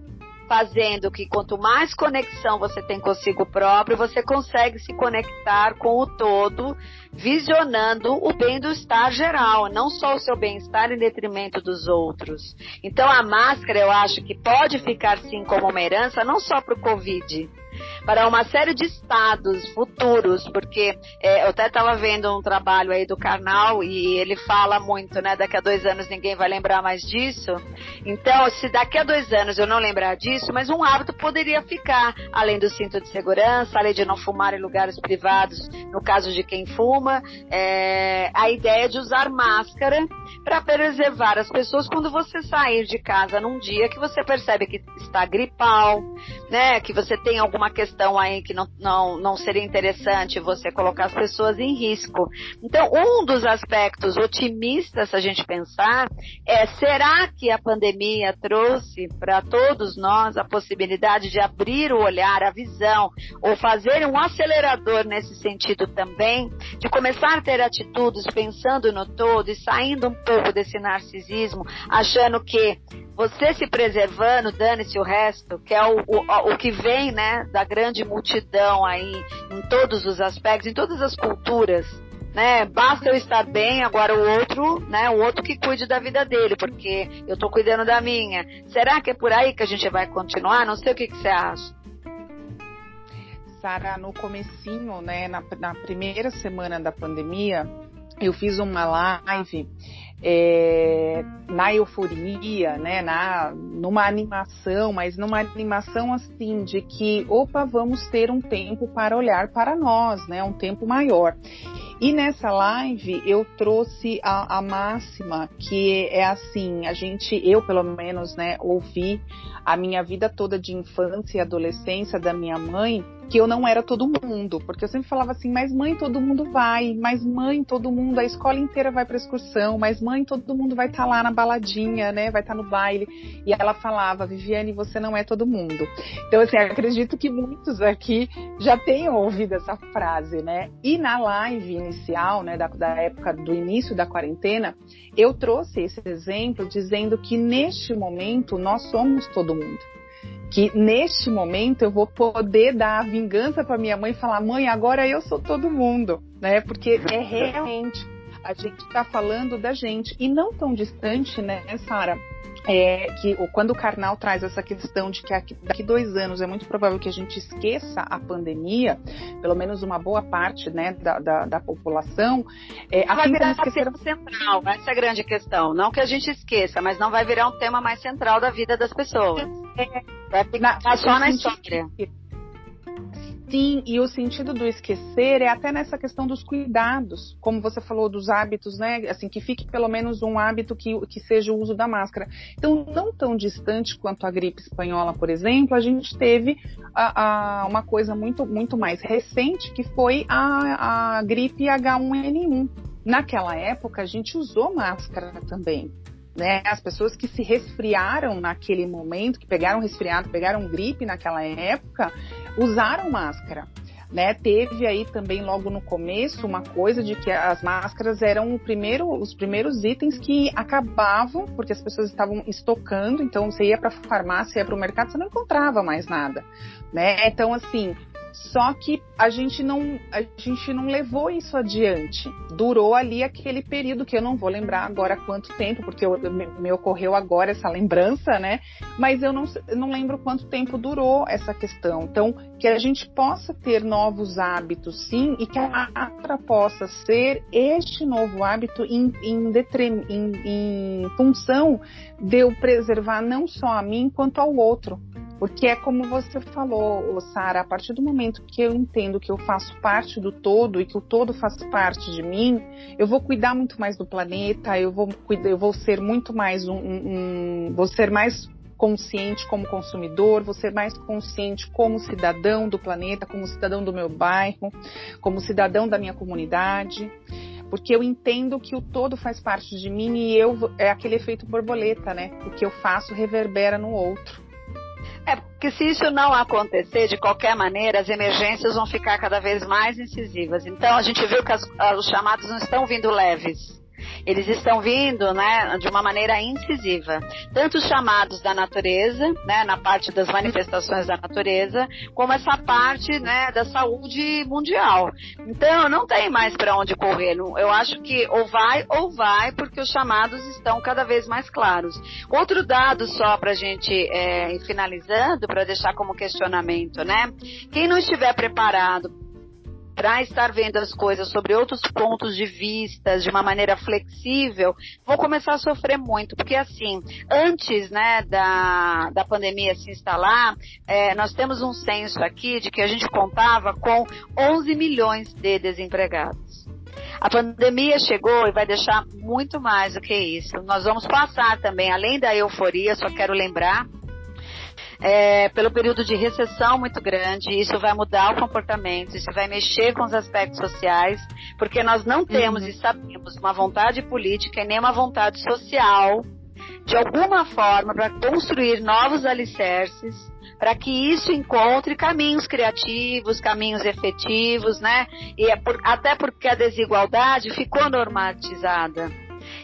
fazendo 0.48 1.10
que 1.10 1.26
quanto 1.26 1.56
mais 1.56 1.94
conexão 1.94 2.58
você 2.58 2.82
tem 2.82 3.00
consigo 3.00 3.46
próprio, 3.46 3.96
você 3.96 4.22
consegue 4.22 4.78
se 4.78 4.92
conectar 4.92 5.78
com 5.78 5.98
o 5.98 6.06
todo, 6.06 6.76
visionando 7.12 8.14
o 8.14 8.32
bem-estar 8.32 9.12
geral, 9.12 9.68
não 9.68 9.90
só 9.90 10.14
o 10.14 10.18
seu 10.18 10.36
bem-estar 10.36 10.90
em 10.90 10.98
detrimento 10.98 11.60
dos 11.60 11.86
outros. 11.86 12.56
Então 12.82 13.08
a 13.08 13.22
máscara, 13.22 13.80
eu 13.80 13.90
acho 13.90 14.22
que 14.22 14.34
pode 14.34 14.78
ficar 14.78 15.18
sim 15.18 15.44
como 15.44 15.68
uma 15.68 15.82
herança, 15.82 16.24
não 16.24 16.40
só 16.40 16.60
para 16.60 16.74
o 16.74 16.80
Covid, 16.80 17.48
para 18.04 18.26
uma 18.26 18.44
série 18.44 18.74
de 18.74 18.84
estados 18.84 19.68
futuros, 19.72 20.48
porque 20.52 20.96
é, 21.22 21.44
eu 21.44 21.48
até 21.48 21.66
estava 21.66 21.96
vendo 21.96 22.36
um 22.36 22.42
trabalho 22.42 22.92
aí 22.92 23.06
do 23.06 23.16
Karnal 23.16 23.82
e 23.82 24.18
ele 24.18 24.36
fala 24.36 24.80
muito, 24.80 25.20
né? 25.20 25.36
Daqui 25.36 25.56
a 25.56 25.60
dois 25.60 25.84
anos 25.86 26.08
ninguém 26.08 26.34
vai 26.34 26.48
lembrar 26.48 26.82
mais 26.82 27.02
disso. 27.02 27.52
Então, 28.04 28.50
se 28.50 28.68
daqui 28.68 28.98
a 28.98 29.04
dois 29.04 29.32
anos 29.32 29.58
eu 29.58 29.66
não 29.66 29.78
lembrar 29.78 30.16
disso, 30.16 30.52
mas 30.52 30.68
um 30.68 30.82
hábito 30.82 31.12
poderia 31.12 31.62
ficar, 31.62 32.14
além 32.32 32.58
do 32.58 32.68
cinto 32.70 33.00
de 33.00 33.08
segurança, 33.08 33.78
além 33.78 33.94
de 33.94 34.04
não 34.04 34.16
fumar 34.16 34.54
em 34.54 34.60
lugares 34.60 34.98
privados, 35.00 35.68
no 35.90 36.02
caso 36.02 36.32
de 36.32 36.42
quem 36.42 36.66
fuma, 36.66 37.01
é, 37.50 38.30
a 38.34 38.50
ideia 38.50 38.88
de 38.88 38.98
usar 38.98 39.28
máscara 39.28 40.06
para 40.44 40.60
preservar 40.60 41.38
as 41.38 41.48
pessoas 41.48 41.88
quando 41.88 42.10
você 42.10 42.42
sair 42.42 42.84
de 42.84 42.98
casa 42.98 43.40
num 43.40 43.58
dia 43.58 43.88
que 43.88 43.98
você 43.98 44.24
percebe 44.24 44.66
que 44.66 44.82
está 45.00 45.24
gripal, 45.26 46.00
né? 46.50 46.80
Que 46.80 46.92
você 46.92 47.16
tem 47.16 47.38
alguma 47.38 47.70
questão 47.70 48.18
aí 48.18 48.42
que 48.42 48.54
não, 48.54 48.66
não, 48.78 49.18
não 49.18 49.36
seria 49.36 49.62
interessante 49.62 50.40
você 50.40 50.70
colocar 50.72 51.06
as 51.06 51.14
pessoas 51.14 51.58
em 51.58 51.74
risco. 51.74 52.28
Então, 52.62 52.90
um 52.92 53.24
dos 53.24 53.44
aspectos 53.44 54.16
otimistas, 54.16 55.10
se 55.10 55.16
a 55.16 55.20
gente 55.20 55.44
pensar, 55.44 56.08
é 56.46 56.66
será 56.66 57.28
que 57.36 57.50
a 57.50 57.58
pandemia 57.58 58.34
trouxe 58.40 59.08
para 59.18 59.42
todos 59.42 59.96
nós 59.96 60.36
a 60.36 60.44
possibilidade 60.44 61.30
de 61.30 61.40
abrir 61.40 61.92
o 61.92 62.02
olhar, 62.02 62.42
a 62.42 62.50
visão, 62.50 63.10
ou 63.40 63.56
fazer 63.56 64.06
um 64.06 64.18
acelerador 64.18 65.04
nesse 65.06 65.34
sentido 65.36 65.86
também, 65.86 66.50
de 66.78 66.88
começar 66.88 67.38
a 67.38 67.42
ter 67.42 67.60
atitudes 67.60 68.24
pensando 68.34 68.92
no 68.92 69.06
todo 69.06 69.50
e 69.50 69.56
saindo 69.56 70.08
um 70.08 70.21
pouco 70.24 70.52
desse 70.52 70.78
narcisismo, 70.78 71.64
achando 71.88 72.42
que 72.42 72.78
você 73.14 73.54
se 73.54 73.66
preservando, 73.66 74.52
dane-se 74.52 74.98
o 74.98 75.02
resto, 75.02 75.58
que 75.60 75.74
é 75.74 75.84
o, 75.84 76.00
o, 76.06 76.52
o 76.52 76.56
que 76.56 76.70
vem, 76.70 77.12
né, 77.12 77.44
da 77.52 77.64
grande 77.64 78.04
multidão 78.04 78.84
aí, 78.84 79.24
em 79.50 79.62
todos 79.68 80.04
os 80.06 80.20
aspectos, 80.20 80.70
em 80.70 80.74
todas 80.74 81.00
as 81.02 81.14
culturas, 81.14 81.86
né? 82.34 82.64
Basta 82.64 83.10
eu 83.10 83.14
estar 83.14 83.44
bem, 83.44 83.84
agora 83.84 84.14
o 84.14 84.38
outro, 84.38 84.80
né? 84.88 85.10
O 85.10 85.22
outro 85.22 85.42
que 85.42 85.58
cuide 85.58 85.86
da 85.86 85.98
vida 85.98 86.24
dele, 86.24 86.56
porque 86.56 87.08
eu 87.26 87.36
tô 87.36 87.50
cuidando 87.50 87.84
da 87.84 88.00
minha. 88.00 88.44
Será 88.68 89.00
que 89.00 89.10
é 89.10 89.14
por 89.14 89.32
aí 89.32 89.52
que 89.52 89.62
a 89.62 89.66
gente 89.66 89.88
vai 89.90 90.06
continuar? 90.06 90.64
Não 90.64 90.76
sei 90.76 90.92
o 90.92 90.96
que, 90.96 91.08
que 91.08 91.16
você 91.16 91.28
acha. 91.28 91.74
Sara, 93.60 93.96
no 93.96 94.12
comecinho, 94.12 95.00
né, 95.02 95.28
na, 95.28 95.42
na 95.58 95.74
primeira 95.74 96.30
semana 96.30 96.80
da 96.80 96.90
pandemia, 96.90 97.64
eu 98.20 98.32
fiz 98.32 98.58
uma 98.58 98.84
live 98.84 99.68
é, 100.22 101.24
na 101.48 101.74
euforia, 101.74 102.76
né, 102.78 103.02
na, 103.02 103.52
numa 103.54 104.06
animação, 104.06 104.92
mas 104.92 105.16
numa 105.16 105.40
animação 105.40 106.14
assim 106.14 106.64
de 106.64 106.80
que, 106.80 107.26
opa, 107.28 107.64
vamos 107.64 108.06
ter 108.08 108.30
um 108.30 108.40
tempo 108.40 108.86
para 108.88 109.16
olhar 109.16 109.48
para 109.48 109.74
nós, 109.74 110.26
né, 110.28 110.42
um 110.42 110.52
tempo 110.52 110.86
maior. 110.86 111.36
E 112.00 112.12
nessa 112.12 112.50
live 112.50 113.22
eu 113.26 113.44
trouxe 113.56 114.20
a, 114.22 114.58
a 114.58 114.62
máxima 114.62 115.48
que 115.58 116.08
é 116.08 116.24
assim, 116.24 116.86
a 116.86 116.92
gente, 116.92 117.40
eu 117.44 117.64
pelo 117.64 117.82
menos, 117.82 118.36
né, 118.36 118.56
ouvi 118.60 119.20
a 119.64 119.76
minha 119.76 120.02
vida 120.02 120.28
toda 120.28 120.58
de 120.58 120.72
infância 120.72 121.38
e 121.38 121.40
adolescência 121.40 122.18
da 122.18 122.32
minha 122.32 122.58
mãe 122.58 123.04
que 123.32 123.38
eu 123.38 123.46
não 123.46 123.66
era 123.66 123.82
todo 123.82 124.06
mundo, 124.06 124.60
porque 124.60 124.84
eu 124.84 124.88
sempre 124.88 125.08
falava 125.08 125.32
assim, 125.32 125.50
mas 125.50 125.72
mãe, 125.72 125.96
todo 125.96 126.20
mundo 126.20 126.52
vai, 126.52 126.92
mas 126.92 127.24
mãe, 127.24 127.64
todo 127.64 127.90
mundo, 127.90 128.18
a 128.18 128.24
escola 128.24 128.58
inteira 128.58 128.90
vai 128.90 129.06
para 129.06 129.16
excursão, 129.16 129.78
mas 129.78 130.02
mãe, 130.02 130.22
todo 130.22 130.54
mundo 130.54 130.76
vai 130.76 130.88
estar 130.88 131.04
tá 131.04 131.08
lá 131.08 131.22
na 131.22 131.30
baladinha, 131.30 132.12
né, 132.12 132.30
vai 132.30 132.42
estar 132.42 132.54
tá 132.54 132.62
no 132.62 132.68
baile. 132.68 133.08
E 133.46 133.54
ela 133.58 133.72
falava, 133.72 134.26
Viviane, 134.26 134.70
você 134.72 135.00
não 135.00 135.16
é 135.16 135.24
todo 135.24 135.46
mundo. 135.46 135.88
Então, 136.28 136.42
assim, 136.42 136.58
acredito 136.58 137.16
que 137.16 137.30
muitos 137.30 137.80
aqui 137.80 138.28
já 138.60 138.76
tenham 138.76 139.16
ouvido 139.16 139.54
essa 139.54 139.76
frase, 139.76 140.42
né? 140.42 140.68
E 140.84 140.98
na 140.98 141.18
live 141.18 141.72
inicial, 141.72 142.42
né, 142.42 142.58
da, 142.58 142.66
da 142.66 143.00
época 143.00 143.32
do 143.32 143.54
início 143.54 143.96
da 143.96 144.04
quarentena, 144.04 144.76
eu 145.16 145.32
trouxe 145.32 145.80
esse 145.80 146.02
exemplo 146.04 146.68
dizendo 146.68 147.16
que 147.16 147.38
neste 147.38 147.94
momento 147.94 148.58
nós 148.58 148.82
somos 148.90 149.26
todo 149.28 149.54
mundo 149.54 149.78
que 150.52 150.70
neste 150.76 151.30
momento 151.30 151.82
eu 151.82 151.90
vou 151.90 152.06
poder 152.06 152.74
dar 152.74 153.00
a 153.00 153.02
vingança 153.04 153.64
para 153.64 153.78
minha 153.78 153.96
mãe 153.96 154.12
e 154.12 154.14
falar: 154.14 154.40
mãe, 154.40 154.68
agora 154.68 155.08
eu 155.08 155.20
sou 155.22 155.40
todo 155.40 155.70
mundo, 155.70 156.22
né? 156.40 156.60
Porque 156.60 157.00
é 157.10 157.20
realmente 157.20 158.06
a 158.44 158.52
gente 158.52 158.78
está 158.84 159.04
falando 159.04 159.56
da 159.56 159.72
gente 159.72 160.14
e 160.18 160.28
não 160.28 160.52
tão 160.52 160.74
distante, 160.74 161.40
né, 161.40 161.62
Sara? 161.86 162.18
É, 162.66 163.06
que 163.20 163.34
quando 163.52 163.70
o 163.70 163.74
Karnal 163.74 164.16
traz 164.16 164.42
essa 164.42 164.62
questão 164.62 165.10
de 165.10 165.22
que 165.22 165.54
daqui 165.62 165.82
dois 165.82 166.16
anos 166.16 166.40
é 166.40 166.46
muito 166.46 166.66
provável 166.66 166.98
que 166.98 167.08
a 167.08 167.12
gente 167.12 167.38
esqueça 167.38 168.02
a 168.02 168.20
pandemia, 168.20 168.98
pelo 169.40 169.54
menos 169.56 169.82
uma 169.82 169.98
boa 169.98 170.22
parte 170.22 170.70
né, 170.70 170.92
da, 170.92 171.18
da, 171.18 171.44
da 171.46 171.60
população, 171.60 172.44
é, 172.90 173.04
vai 173.06 173.28
virar 173.28 173.50
esquecer... 173.52 173.84
tema 173.84 173.98
central, 173.98 174.62
essa 174.66 174.90
é 174.90 174.92
a 174.92 174.94
grande 174.94 175.24
questão. 175.24 175.74
Não 175.74 175.90
que 175.90 176.00
a 176.00 176.06
gente 176.06 176.30
esqueça, 176.30 176.80
mas 176.80 176.98
não 176.98 177.10
vai 177.10 177.24
virar 177.24 177.48
um 177.48 177.58
tema 177.58 177.80
mais 177.80 178.00
central 178.00 178.40
da 178.40 178.50
vida 178.50 178.76
das 178.76 178.92
pessoas. 178.92 179.42
É, 179.76 180.22
Vai 180.32 180.44
ficar 180.44 180.96
só 180.96 181.18
na 181.18 181.28
história. 181.28 181.86
Sim, 183.52 183.82
e 183.84 184.00
o 184.00 184.08
sentido 184.08 184.54
do 184.54 184.66
esquecer 184.66 185.42
é 185.42 185.48
até 185.48 185.70
nessa 185.70 185.98
questão 185.98 186.26
dos 186.26 186.42
cuidados, 186.42 187.36
como 187.38 187.60
você 187.60 187.82
falou 187.82 188.08
dos 188.08 188.30
hábitos, 188.30 188.78
né? 188.78 189.06
Assim, 189.10 189.28
que 189.28 189.42
fique 189.42 189.70
pelo 189.70 189.88
menos 189.88 190.22
um 190.22 190.38
hábito 190.38 190.74
que, 190.74 190.98
que 191.06 191.20
seja 191.20 191.52
o 191.52 191.60
uso 191.60 191.74
da 191.74 191.86
máscara. 191.86 192.26
Então, 192.56 192.86
não 192.94 193.12
tão 193.12 193.36
distante 193.36 193.98
quanto 193.98 194.26
a 194.26 194.30
gripe 194.30 194.62
espanhola, 194.62 195.12
por 195.12 195.28
exemplo, 195.28 195.76
a 195.76 195.80
gente 195.80 196.16
teve 196.16 196.56
a, 196.94 197.64
a, 197.64 197.66
uma 197.66 197.82
coisa 197.82 198.14
muito, 198.14 198.46
muito 198.46 198.74
mais 198.74 199.02
recente, 199.02 199.70
que 199.74 199.82
foi 199.82 200.24
a, 200.30 201.18
a 201.18 201.22
gripe 201.22 201.64
H1N1. 201.64 202.70
Naquela 203.04 203.54
época, 203.54 204.00
a 204.00 204.06
gente 204.06 204.38
usou 204.38 204.74
máscara 204.74 205.30
também. 205.46 205.92
Né, 206.34 206.62
as 206.64 206.80
pessoas 206.80 207.14
que 207.14 207.28
se 207.28 207.42
resfriaram 207.42 208.40
naquele 208.40 208.86
momento, 208.86 209.38
que 209.38 209.46
pegaram 209.46 209.80
resfriado, 209.80 210.30
pegaram 210.30 210.66
gripe 210.66 211.04
naquela 211.04 211.44
época, 211.44 212.10
usaram 212.56 213.10
máscara. 213.10 213.66
Né, 214.10 214.34
teve 214.34 214.86
aí 214.86 215.06
também 215.06 215.42
logo 215.42 215.70
no 215.70 215.80
começo 215.80 216.46
uma 216.46 216.60
coisa 216.60 217.02
de 217.02 217.14
que 217.14 217.30
as 217.30 217.62
máscaras 217.62 218.20
eram 218.20 218.58
primeiro, 218.58 219.10
os 219.10 219.32
primeiros 219.32 219.82
itens 219.84 220.18
que 220.18 220.50
acabavam, 220.54 221.46
porque 221.46 221.72
as 221.72 221.80
pessoas 221.80 222.10
estavam 222.10 222.44
estocando, 222.46 223.22
então 223.22 223.50
você 223.50 223.64
ia 223.64 223.78
para 223.78 223.88
a 223.88 223.90
farmácia, 223.90 224.58
ia 224.58 224.66
para 224.66 224.74
o 224.74 224.78
mercado, 224.78 225.12
você 225.12 225.16
não 225.16 225.28
encontrava 225.28 225.82
mais 225.82 226.06
nada. 226.06 226.44
Né? 226.92 227.26
Então, 227.26 227.54
assim, 227.54 227.96
só 228.32 228.72
que 228.74 229.02
a 229.18 229.28
gente 229.28 229.62
não 229.62 229.98
a 230.10 230.22
gente 230.36 230.72
não 230.72 230.86
levou 230.86 231.30
isso 231.30 231.56
adiante. 231.56 232.28
Durou 232.56 232.94
ali 232.94 233.22
aquele 233.22 233.62
período 233.62 234.04
que 234.04 234.16
eu 234.16 234.22
não 234.22 234.36
vou 234.36 234.48
lembrar 234.48 234.84
agora 234.84 235.16
quanto 235.16 235.54
tempo, 235.56 235.82
porque 235.82 236.04
eu, 236.04 236.18
me, 236.30 236.46
me, 236.46 236.72
ocorreu 236.72 237.14
agora 237.14 237.50
essa 237.50 237.68
lembrança, 237.68 238.38
né? 238.38 238.60
Mas 238.98 239.22
eu 239.22 239.32
não, 239.32 239.44
não 239.76 239.90
lembro 239.90 240.18
quanto 240.18 240.46
tempo 240.46 240.78
durou 240.78 241.24
essa 241.28 241.52
questão. 241.52 242.02
Então, 242.02 242.34
que 242.58 242.66
a 242.66 242.78
gente 242.78 243.08
possa 243.10 243.52
ter 243.52 243.84
novos 243.84 244.38
hábitos, 244.38 245.08
sim, 245.08 245.36
e 245.38 245.46
que 245.46 245.58
a 245.58 245.68
máscara 245.68 246.38
possa 246.38 246.86
ser 246.86 247.42
este 247.52 248.06
novo 248.06 248.42
hábito 248.42 248.84
em, 248.84 249.12
em, 249.22 249.52
em, 250.08 250.32
em 250.44 251.08
função 251.16 251.80
de 252.20 252.38
eu 252.38 252.54
preservar 252.56 253.20
não 253.20 253.46
só 253.46 253.66
a 253.66 253.82
mim 253.82 254.10
quanto 254.10 254.40
ao 254.40 254.54
outro. 254.54 255.00
Porque 255.42 255.66
é 255.66 255.74
como 255.74 256.04
você 256.04 256.40
falou, 256.40 257.20
Sara, 257.20 257.62
a 257.62 257.64
partir 257.64 257.92
do 257.92 258.00
momento 258.00 258.44
que 258.46 258.62
eu 258.62 258.72
entendo 258.72 259.18
que 259.18 259.32
eu 259.32 259.36
faço 259.36 259.76
parte 259.80 260.20
do 260.20 260.30
todo 260.30 260.80
e 260.80 260.86
que 260.86 260.96
o 260.96 261.00
todo 261.00 261.34
faz 261.34 261.56
parte 261.64 262.12
de 262.12 262.22
mim, 262.22 262.62
eu 262.96 263.08
vou 263.08 263.20
cuidar 263.20 263.52
muito 263.52 263.80
mais 263.80 263.96
do 263.96 264.06
planeta, 264.06 264.78
eu 264.78 264.92
vou, 264.92 265.08
eu 265.44 265.58
vou 265.58 265.72
ser 265.72 266.00
muito 266.00 266.32
mais 266.32 266.68
um, 266.68 266.76
um 266.76 267.72
vou 267.74 267.88
ser 267.88 268.08
mais 268.08 268.48
consciente 268.76 269.44
como 269.48 269.66
consumidor, 269.66 270.44
vou 270.44 270.54
ser 270.54 270.72
mais 270.72 270.96
consciente 270.96 271.68
como 271.72 271.98
cidadão 271.98 272.68
do 272.68 272.78
planeta, 272.78 273.26
como 273.26 273.44
cidadão 273.44 273.82
do 273.82 273.92
meu 273.92 274.08
bairro, 274.08 274.70
como 275.20 275.40
cidadão 275.40 275.88
da 275.88 275.98
minha 275.98 276.14
comunidade, 276.14 277.10
porque 277.68 277.92
eu 277.92 278.00
entendo 278.00 278.60
que 278.60 278.76
o 278.76 278.80
todo 278.80 279.16
faz 279.16 279.40
parte 279.40 279.76
de 279.76 279.90
mim 279.90 280.16
e 280.18 280.38
eu 280.38 280.70
é 280.78 280.88
aquele 280.88 281.16
efeito 281.16 281.44
borboleta, 281.44 282.14
né? 282.14 282.30
O 282.46 282.50
que 282.50 282.64
eu 282.64 282.70
faço 282.70 283.12
reverbera 283.12 283.76
no 283.76 283.90
outro. 283.90 284.51
É, 285.26 285.36
porque 285.36 285.70
se 285.70 285.84
isso 285.84 286.10
não 286.10 286.32
acontecer, 286.32 287.08
de 287.08 287.16
qualquer 287.16 287.54
maneira, 287.54 288.00
as 288.00 288.08
emergências 288.08 288.74
vão 288.74 288.86
ficar 288.86 289.18
cada 289.18 289.40
vez 289.40 289.66
mais 289.66 289.98
incisivas. 289.98 290.66
Então, 290.66 290.96
a 290.96 291.02
gente 291.02 291.24
viu 291.26 291.44
que 291.44 291.52
as, 291.52 291.62
os 291.96 292.06
chamados 292.06 292.48
não 292.48 292.58
estão 292.58 292.86
vindo 292.86 293.10
leves 293.10 293.81
eles 294.26 294.46
estão 294.48 294.80
vindo, 294.80 295.32
né, 295.32 295.78
de 295.78 295.88
uma 295.88 296.02
maneira 296.02 296.40
incisiva. 296.40 297.20
Tanto 297.52 297.78
os 297.78 297.86
chamados 297.86 298.40
da 298.42 298.54
natureza, 298.54 299.32
né, 299.46 299.64
na 299.64 299.76
parte 299.76 300.10
das 300.12 300.28
manifestações 300.28 301.06
da 301.06 301.16
natureza, 301.16 301.86
como 302.14 302.32
essa 302.32 302.56
parte, 302.56 303.18
né, 303.18 303.50
da 303.52 303.64
saúde 303.64 304.44
mundial. 304.46 305.10
Então, 305.46 305.88
não 305.88 306.06
tem 306.06 306.30
mais 306.30 306.56
para 306.56 306.76
onde 306.76 306.94
correr. 306.94 307.36
Eu 307.36 307.70
acho 307.70 308.00
que 308.02 308.26
ou 308.28 308.46
vai 308.46 308.84
ou 308.88 309.10
vai, 309.10 309.52
porque 309.52 309.80
os 309.80 309.88
chamados 309.88 310.44
estão 310.56 310.80
cada 310.80 311.04
vez 311.04 311.26
mais 311.26 311.48
claros. 311.50 311.94
Outro 312.30 312.64
dado 312.66 313.06
só 313.06 313.36
para 313.36 313.52
a 313.52 313.54
gente 313.54 313.92
é, 314.12 314.58
finalizando, 314.66 315.46
para 315.46 315.64
deixar 315.64 315.94
como 315.94 316.14
questionamento, 316.14 317.04
né? 317.04 317.30
Quem 317.70 317.88
não 317.88 317.98
estiver 317.98 318.34
preparado 318.34 319.21
para 320.02 320.20
estar 320.20 320.50
vendo 320.50 320.78
as 320.78 320.92
coisas 320.92 321.30
sobre 321.30 321.54
outros 321.54 321.80
pontos 321.94 322.34
de 322.34 322.44
vista, 322.44 323.20
de 323.20 323.30
uma 323.30 323.40
maneira 323.40 323.76
flexível, 323.76 324.74
vou 325.06 325.16
começar 325.16 325.54
a 325.54 325.58
sofrer 325.58 325.96
muito, 325.96 326.34
porque 326.34 326.56
assim, 326.56 327.00
antes, 327.30 327.88
né, 327.88 328.22
da, 328.22 329.10
da 329.10 329.24
pandemia 329.24 329.76
se 329.76 329.92
instalar, 329.92 330.56
é, 330.88 331.14
nós 331.14 331.32
temos 331.32 331.62
um 331.62 331.72
censo 331.72 332.20
aqui 332.20 332.58
de 332.58 332.68
que 332.68 332.82
a 332.82 332.88
gente 332.88 333.08
contava 333.10 333.74
com 333.74 334.04
11 334.36 334.74
milhões 334.74 335.32
de 335.34 335.60
desempregados. 335.60 336.66
A 337.20 337.30
pandemia 337.30 337.96
chegou 338.00 338.48
e 338.48 338.52
vai 338.52 338.66
deixar 338.66 339.04
muito 339.14 339.60
mais 339.60 339.94
do 339.94 340.00
que 340.00 340.12
isso. 340.12 340.56
Nós 340.64 340.82
vamos 340.82 341.06
passar 341.06 341.60
também, 341.60 341.92
além 341.92 342.18
da 342.18 342.34
euforia, 342.34 342.96
só 342.96 343.06
quero 343.06 343.32
lembrar, 343.32 343.86
é, 345.02 345.48
pelo 345.48 345.70
período 345.70 346.04
de 346.04 346.14
recessão 346.14 346.78
muito 346.78 347.00
grande. 347.02 347.50
Isso 347.50 347.78
vai 347.78 347.92
mudar 347.92 348.32
o 348.32 348.40
comportamento, 348.40 349.16
isso 349.16 349.30
vai 349.34 349.48
mexer 349.48 349.92
com 349.92 350.04
os 350.04 350.14
aspectos 350.14 350.58
sociais, 350.58 351.20
porque 351.58 351.82
nós 351.82 352.04
não 352.04 352.24
temos 352.24 352.62
uhum. 352.62 352.68
e 352.68 352.72
sabemos 352.74 353.36
uma 353.36 353.52
vontade 353.52 354.00
política 354.02 354.62
e 354.62 354.64
nem 354.64 354.78
uma 354.78 354.92
vontade 354.92 355.42
social, 355.42 356.22
de 356.86 356.96
alguma 356.96 357.44
forma, 357.46 357.92
para 357.92 358.10
construir 358.10 358.80
novos 358.80 359.26
alicerces, 359.26 360.14
para 360.58 360.76
que 360.76 360.90
isso 361.12 361.32
encontre 361.32 361.96
caminhos 361.96 362.46
criativos, 362.46 363.40
caminhos 363.40 363.84
efetivos, 363.84 364.80
né? 364.80 365.06
E 365.36 365.50
é 365.50 365.56
por, 365.56 365.80
até 365.82 366.14
porque 366.14 366.46
a 366.46 366.54
desigualdade 366.54 367.50
ficou 367.50 367.90
normatizada. 367.90 369.10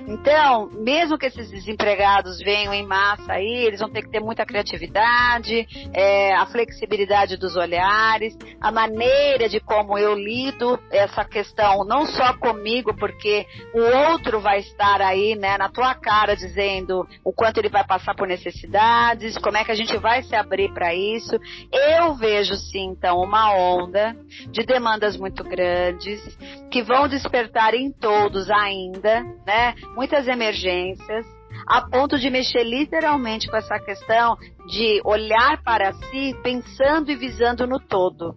Então, 0.06 0.70
mesmo 0.70 1.18
que 1.18 1.26
esses 1.26 1.50
desempregados 1.50 2.38
venham 2.38 2.72
em 2.72 2.87
massa 2.87 3.32
aí, 3.32 3.66
eles 3.66 3.80
vão 3.80 3.90
ter 3.90 4.02
que 4.02 4.11
ter 4.11 4.20
muita 4.20 4.46
criatividade, 4.46 5.66
é, 5.92 6.34
a 6.34 6.46
flexibilidade 6.46 7.37
dos 7.37 7.56
olhares, 7.56 8.37
a 8.61 8.70
maneira 8.70 9.48
de 9.48 9.61
como 9.61 9.98
eu 9.98 10.14
lido 10.14 10.78
essa 10.90 11.24
questão, 11.24 11.84
não 11.84 12.06
só 12.06 12.34
comigo, 12.34 12.94
porque 12.94 13.46
o 13.74 13.80
outro 14.11 14.40
vai 14.40 14.61
estar 14.61 15.00
aí, 15.00 15.34
né, 15.34 15.56
na 15.58 15.68
tua 15.68 15.94
cara 15.94 16.37
dizendo 16.37 17.06
o 17.24 17.32
quanto 17.32 17.58
ele 17.58 17.68
vai 17.68 17.84
passar 17.84 18.14
por 18.14 18.26
necessidades, 18.26 19.38
como 19.38 19.56
é 19.56 19.64
que 19.64 19.72
a 19.72 19.74
gente 19.74 19.96
vai 19.96 20.22
se 20.22 20.34
abrir 20.34 20.72
para 20.72 20.94
isso. 20.94 21.38
Eu 21.72 22.14
vejo 22.14 22.54
sim, 22.54 22.88
então, 22.90 23.18
uma 23.18 23.54
onda 23.54 24.16
de 24.50 24.64
demandas 24.64 25.16
muito 25.16 25.42
grandes 25.44 26.20
que 26.70 26.82
vão 26.82 27.08
despertar 27.08 27.74
em 27.74 27.90
todos 27.90 28.50
ainda, 28.50 29.22
né? 29.46 29.74
Muitas 29.94 30.27
emergências, 30.29 31.27
a 31.66 31.83
ponto 31.83 32.18
de 32.18 32.31
mexer 32.31 32.64
literalmente 32.64 33.48
com 33.48 33.57
essa 33.57 33.79
questão 33.79 34.37
de 34.66 35.01
olhar 35.05 35.62
para 35.62 35.92
si 35.92 36.37
pensando 36.42 37.11
e 37.11 37.16
visando 37.16 37.66
no 37.66 37.81
todo. 37.81 38.37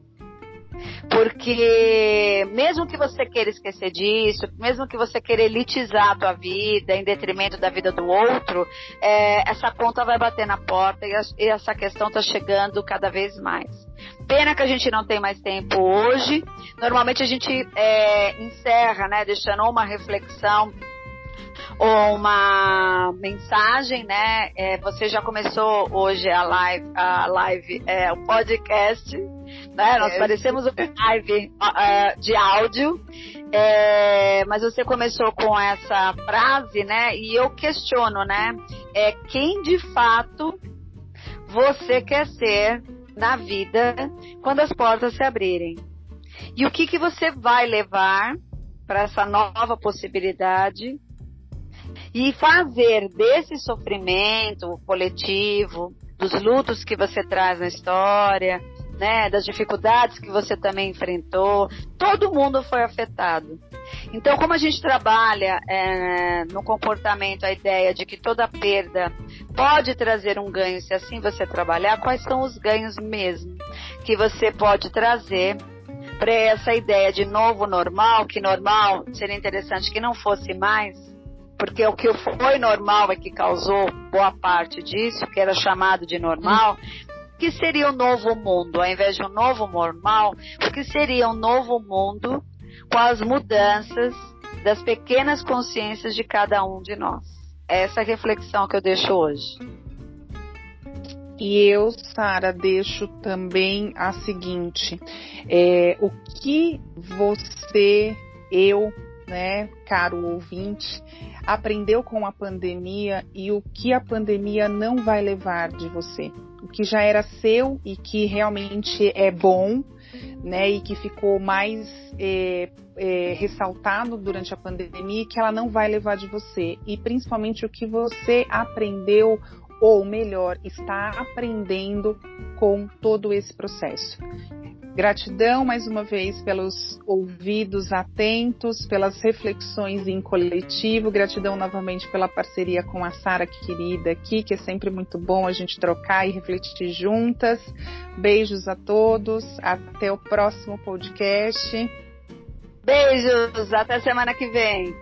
Porque 1.09 2.47
mesmo 2.53 2.87
que 2.87 2.97
você 2.97 3.25
queira 3.25 3.49
esquecer 3.49 3.91
disso, 3.91 4.47
mesmo 4.57 4.87
que 4.87 4.97
você 4.97 5.21
queira 5.21 5.43
elitizar 5.43 6.11
a 6.11 6.15
tua 6.15 6.33
vida 6.33 6.95
em 6.95 7.03
detrimento 7.03 7.57
da 7.57 7.69
vida 7.69 7.91
do 7.91 8.05
outro, 8.05 8.65
é, 9.01 9.49
essa 9.49 9.71
conta 9.71 10.05
vai 10.05 10.17
bater 10.17 10.47
na 10.47 10.57
porta 10.57 11.05
e, 11.05 11.13
a, 11.13 11.21
e 11.37 11.49
essa 11.49 11.75
questão 11.75 12.07
está 12.07 12.21
chegando 12.21 12.83
cada 12.83 13.09
vez 13.09 13.37
mais. 13.41 13.69
Pena 14.27 14.55
que 14.55 14.63
a 14.63 14.67
gente 14.67 14.89
não 14.89 15.05
tem 15.05 15.19
mais 15.19 15.39
tempo 15.41 15.79
hoje. 15.81 16.43
Normalmente 16.79 17.21
a 17.21 17.25
gente 17.25 17.67
é, 17.75 18.43
encerra, 18.43 19.07
né, 19.07 19.25
deixando 19.25 19.63
uma 19.63 19.85
reflexão 19.85 20.71
uma 21.81 23.11
mensagem, 23.13 24.03
né? 24.03 24.51
É, 24.55 24.77
você 24.77 25.09
já 25.09 25.19
começou 25.19 25.91
hoje 25.91 26.29
a 26.29 26.43
live, 26.43 26.91
a 26.93 27.25
live, 27.25 27.83
é, 27.87 28.11
o 28.11 28.23
podcast, 28.23 29.17
né? 29.17 29.97
Nós 29.97 30.13
é. 30.13 30.19
parecemos 30.19 30.65
uma 30.65 30.73
live 31.07 31.47
uh, 31.47 32.19
de 32.19 32.35
áudio, 32.35 33.03
é, 33.51 34.45
mas 34.45 34.61
você 34.61 34.83
começou 34.85 35.31
com 35.31 35.59
essa 35.59 36.13
frase, 36.23 36.83
né? 36.83 37.15
E 37.15 37.33
eu 37.33 37.49
questiono, 37.49 38.23
né? 38.25 38.55
É 38.93 39.13
quem 39.13 39.63
de 39.63 39.79
fato 39.91 40.59
você 41.47 41.99
quer 41.99 42.27
ser 42.27 42.83
na 43.17 43.37
vida 43.37 43.95
quando 44.43 44.59
as 44.59 44.71
portas 44.71 45.15
se 45.15 45.23
abrirem? 45.23 45.77
E 46.55 46.63
o 46.63 46.69
que 46.69 46.85
que 46.85 46.99
você 46.99 47.31
vai 47.31 47.65
levar 47.65 48.35
para 48.85 49.01
essa 49.01 49.25
nova 49.25 49.75
possibilidade 49.75 50.99
e 52.13 52.33
fazer 52.33 53.07
desse 53.09 53.57
sofrimento 53.57 54.79
coletivo, 54.85 55.93
dos 56.17 56.31
lutos 56.43 56.83
que 56.83 56.95
você 56.95 57.23
traz 57.23 57.59
na 57.59 57.67
história, 57.67 58.61
né, 58.99 59.29
das 59.31 59.43
dificuldades 59.43 60.19
que 60.19 60.29
você 60.29 60.55
também 60.55 60.91
enfrentou, 60.91 61.67
todo 61.97 62.31
mundo 62.31 62.61
foi 62.61 62.83
afetado. 62.83 63.59
Então, 64.13 64.37
como 64.37 64.53
a 64.53 64.57
gente 64.59 64.79
trabalha 64.79 65.59
é, 65.67 66.45
no 66.45 66.63
comportamento 66.63 67.43
a 67.43 67.51
ideia 67.51 67.93
de 67.95 68.05
que 68.05 68.15
toda 68.15 68.47
perda 68.47 69.11
pode 69.55 69.95
trazer 69.95 70.37
um 70.37 70.51
ganho, 70.51 70.79
se 70.81 70.93
assim 70.93 71.19
você 71.19 71.47
trabalhar, 71.47 71.99
quais 71.99 72.21
são 72.21 72.41
os 72.41 72.57
ganhos 72.59 72.95
mesmo 72.97 73.57
que 74.05 74.15
você 74.15 74.51
pode 74.51 74.91
trazer 74.91 75.57
para 76.19 76.31
essa 76.31 76.73
ideia 76.75 77.11
de 77.11 77.25
novo 77.25 77.65
normal, 77.65 78.27
que 78.27 78.39
normal 78.39 79.03
seria 79.13 79.35
interessante 79.35 79.91
que 79.91 79.99
não 79.99 80.13
fosse 80.13 80.53
mais, 80.53 80.95
porque 81.61 81.85
o 81.85 81.93
que 81.93 82.11
foi 82.15 82.57
normal 82.57 83.11
é 83.11 83.15
que 83.15 83.29
causou 83.29 83.85
boa 84.11 84.31
parte 84.31 84.81
disso, 84.81 85.27
que 85.27 85.39
era 85.39 85.53
chamado 85.53 86.07
de 86.07 86.17
normal. 86.17 86.75
Que 87.37 87.51
seria 87.51 87.87
o 87.87 87.93
um 87.93 87.95
novo 87.95 88.35
mundo? 88.35 88.81
Ao 88.81 88.87
invés 88.87 89.15
de 89.15 89.23
um 89.23 89.29
novo 89.29 89.67
normal, 89.67 90.31
o 90.31 90.71
que 90.71 90.83
seria 90.83 91.29
um 91.29 91.35
novo 91.35 91.79
mundo 91.79 92.43
com 92.91 92.97
as 92.97 93.21
mudanças 93.21 94.15
das 94.63 94.81
pequenas 94.81 95.43
consciências 95.43 96.15
de 96.15 96.23
cada 96.23 96.65
um 96.65 96.81
de 96.81 96.95
nós? 96.95 97.23
Essa 97.67 98.01
é 98.01 98.03
a 98.03 98.07
reflexão 98.07 98.67
que 98.67 98.75
eu 98.75 98.81
deixo 98.81 99.13
hoje. 99.13 99.59
E 101.39 101.67
eu, 101.67 101.91
Sara, 101.91 102.51
deixo 102.51 103.07
também 103.21 103.93
a 103.95 104.13
seguinte: 104.13 104.99
é, 105.47 105.95
o 106.01 106.09
que 106.41 106.81
você, 106.95 108.17
eu, 108.51 108.91
né, 109.27 109.69
caro 109.87 110.25
ouvinte, 110.25 111.01
aprendeu 111.45 112.03
com 112.03 112.25
a 112.25 112.31
pandemia 112.31 113.25
e 113.33 113.51
o 113.51 113.61
que 113.73 113.93
a 113.93 114.01
pandemia 114.01 114.67
não 114.67 114.97
vai 114.97 115.21
levar 115.21 115.69
de 115.69 115.87
você. 115.89 116.31
O 116.61 116.67
que 116.67 116.83
já 116.83 117.01
era 117.01 117.23
seu 117.23 117.79
e 117.83 117.95
que 117.95 118.25
realmente 118.25 119.11
é 119.15 119.31
bom, 119.31 119.83
né, 120.43 120.69
e 120.69 120.81
que 120.81 120.95
ficou 120.95 121.39
mais 121.39 121.87
é, 122.19 122.69
é, 122.97 123.33
ressaltado 123.33 124.17
durante 124.17 124.53
a 124.53 124.57
pandemia, 124.57 125.25
que 125.25 125.39
ela 125.39 125.51
não 125.51 125.69
vai 125.69 125.87
levar 125.87 126.17
de 126.17 126.27
você. 126.27 126.77
E 126.85 126.97
principalmente 126.97 127.65
o 127.65 127.69
que 127.69 127.85
você 127.85 128.45
aprendeu, 128.49 129.39
ou 129.81 130.05
melhor, 130.05 130.57
está 130.63 131.09
aprendendo 131.09 132.17
com 132.57 132.87
todo 133.01 133.33
esse 133.33 133.51
processo. 133.51 134.17
Gratidão 134.95 135.63
mais 135.63 135.87
uma 135.87 136.03
vez 136.03 136.41
pelos 136.41 136.99
ouvidos 137.07 137.93
atentos, 137.93 138.85
pelas 138.85 139.21
reflexões 139.21 140.05
em 140.05 140.21
coletivo. 140.21 141.09
Gratidão 141.09 141.55
novamente 141.55 142.07
pela 142.09 142.27
parceria 142.27 142.83
com 142.83 143.03
a 143.03 143.11
Sara 143.11 143.47
querida 143.47 144.11
aqui, 144.11 144.43
que 144.43 144.53
é 144.53 144.57
sempre 144.57 144.89
muito 144.89 145.17
bom 145.17 145.47
a 145.47 145.53
gente 145.53 145.79
trocar 145.79 146.27
e 146.27 146.31
refletir 146.31 146.89
juntas. 146.89 147.59
Beijos 148.17 148.67
a 148.67 148.75
todos. 148.75 149.45
Até 149.59 150.11
o 150.11 150.17
próximo 150.17 150.77
podcast. 150.79 151.89
Beijos. 152.83 153.73
Até 153.73 154.01
semana 154.01 154.33
que 154.33 154.49
vem. 154.49 154.93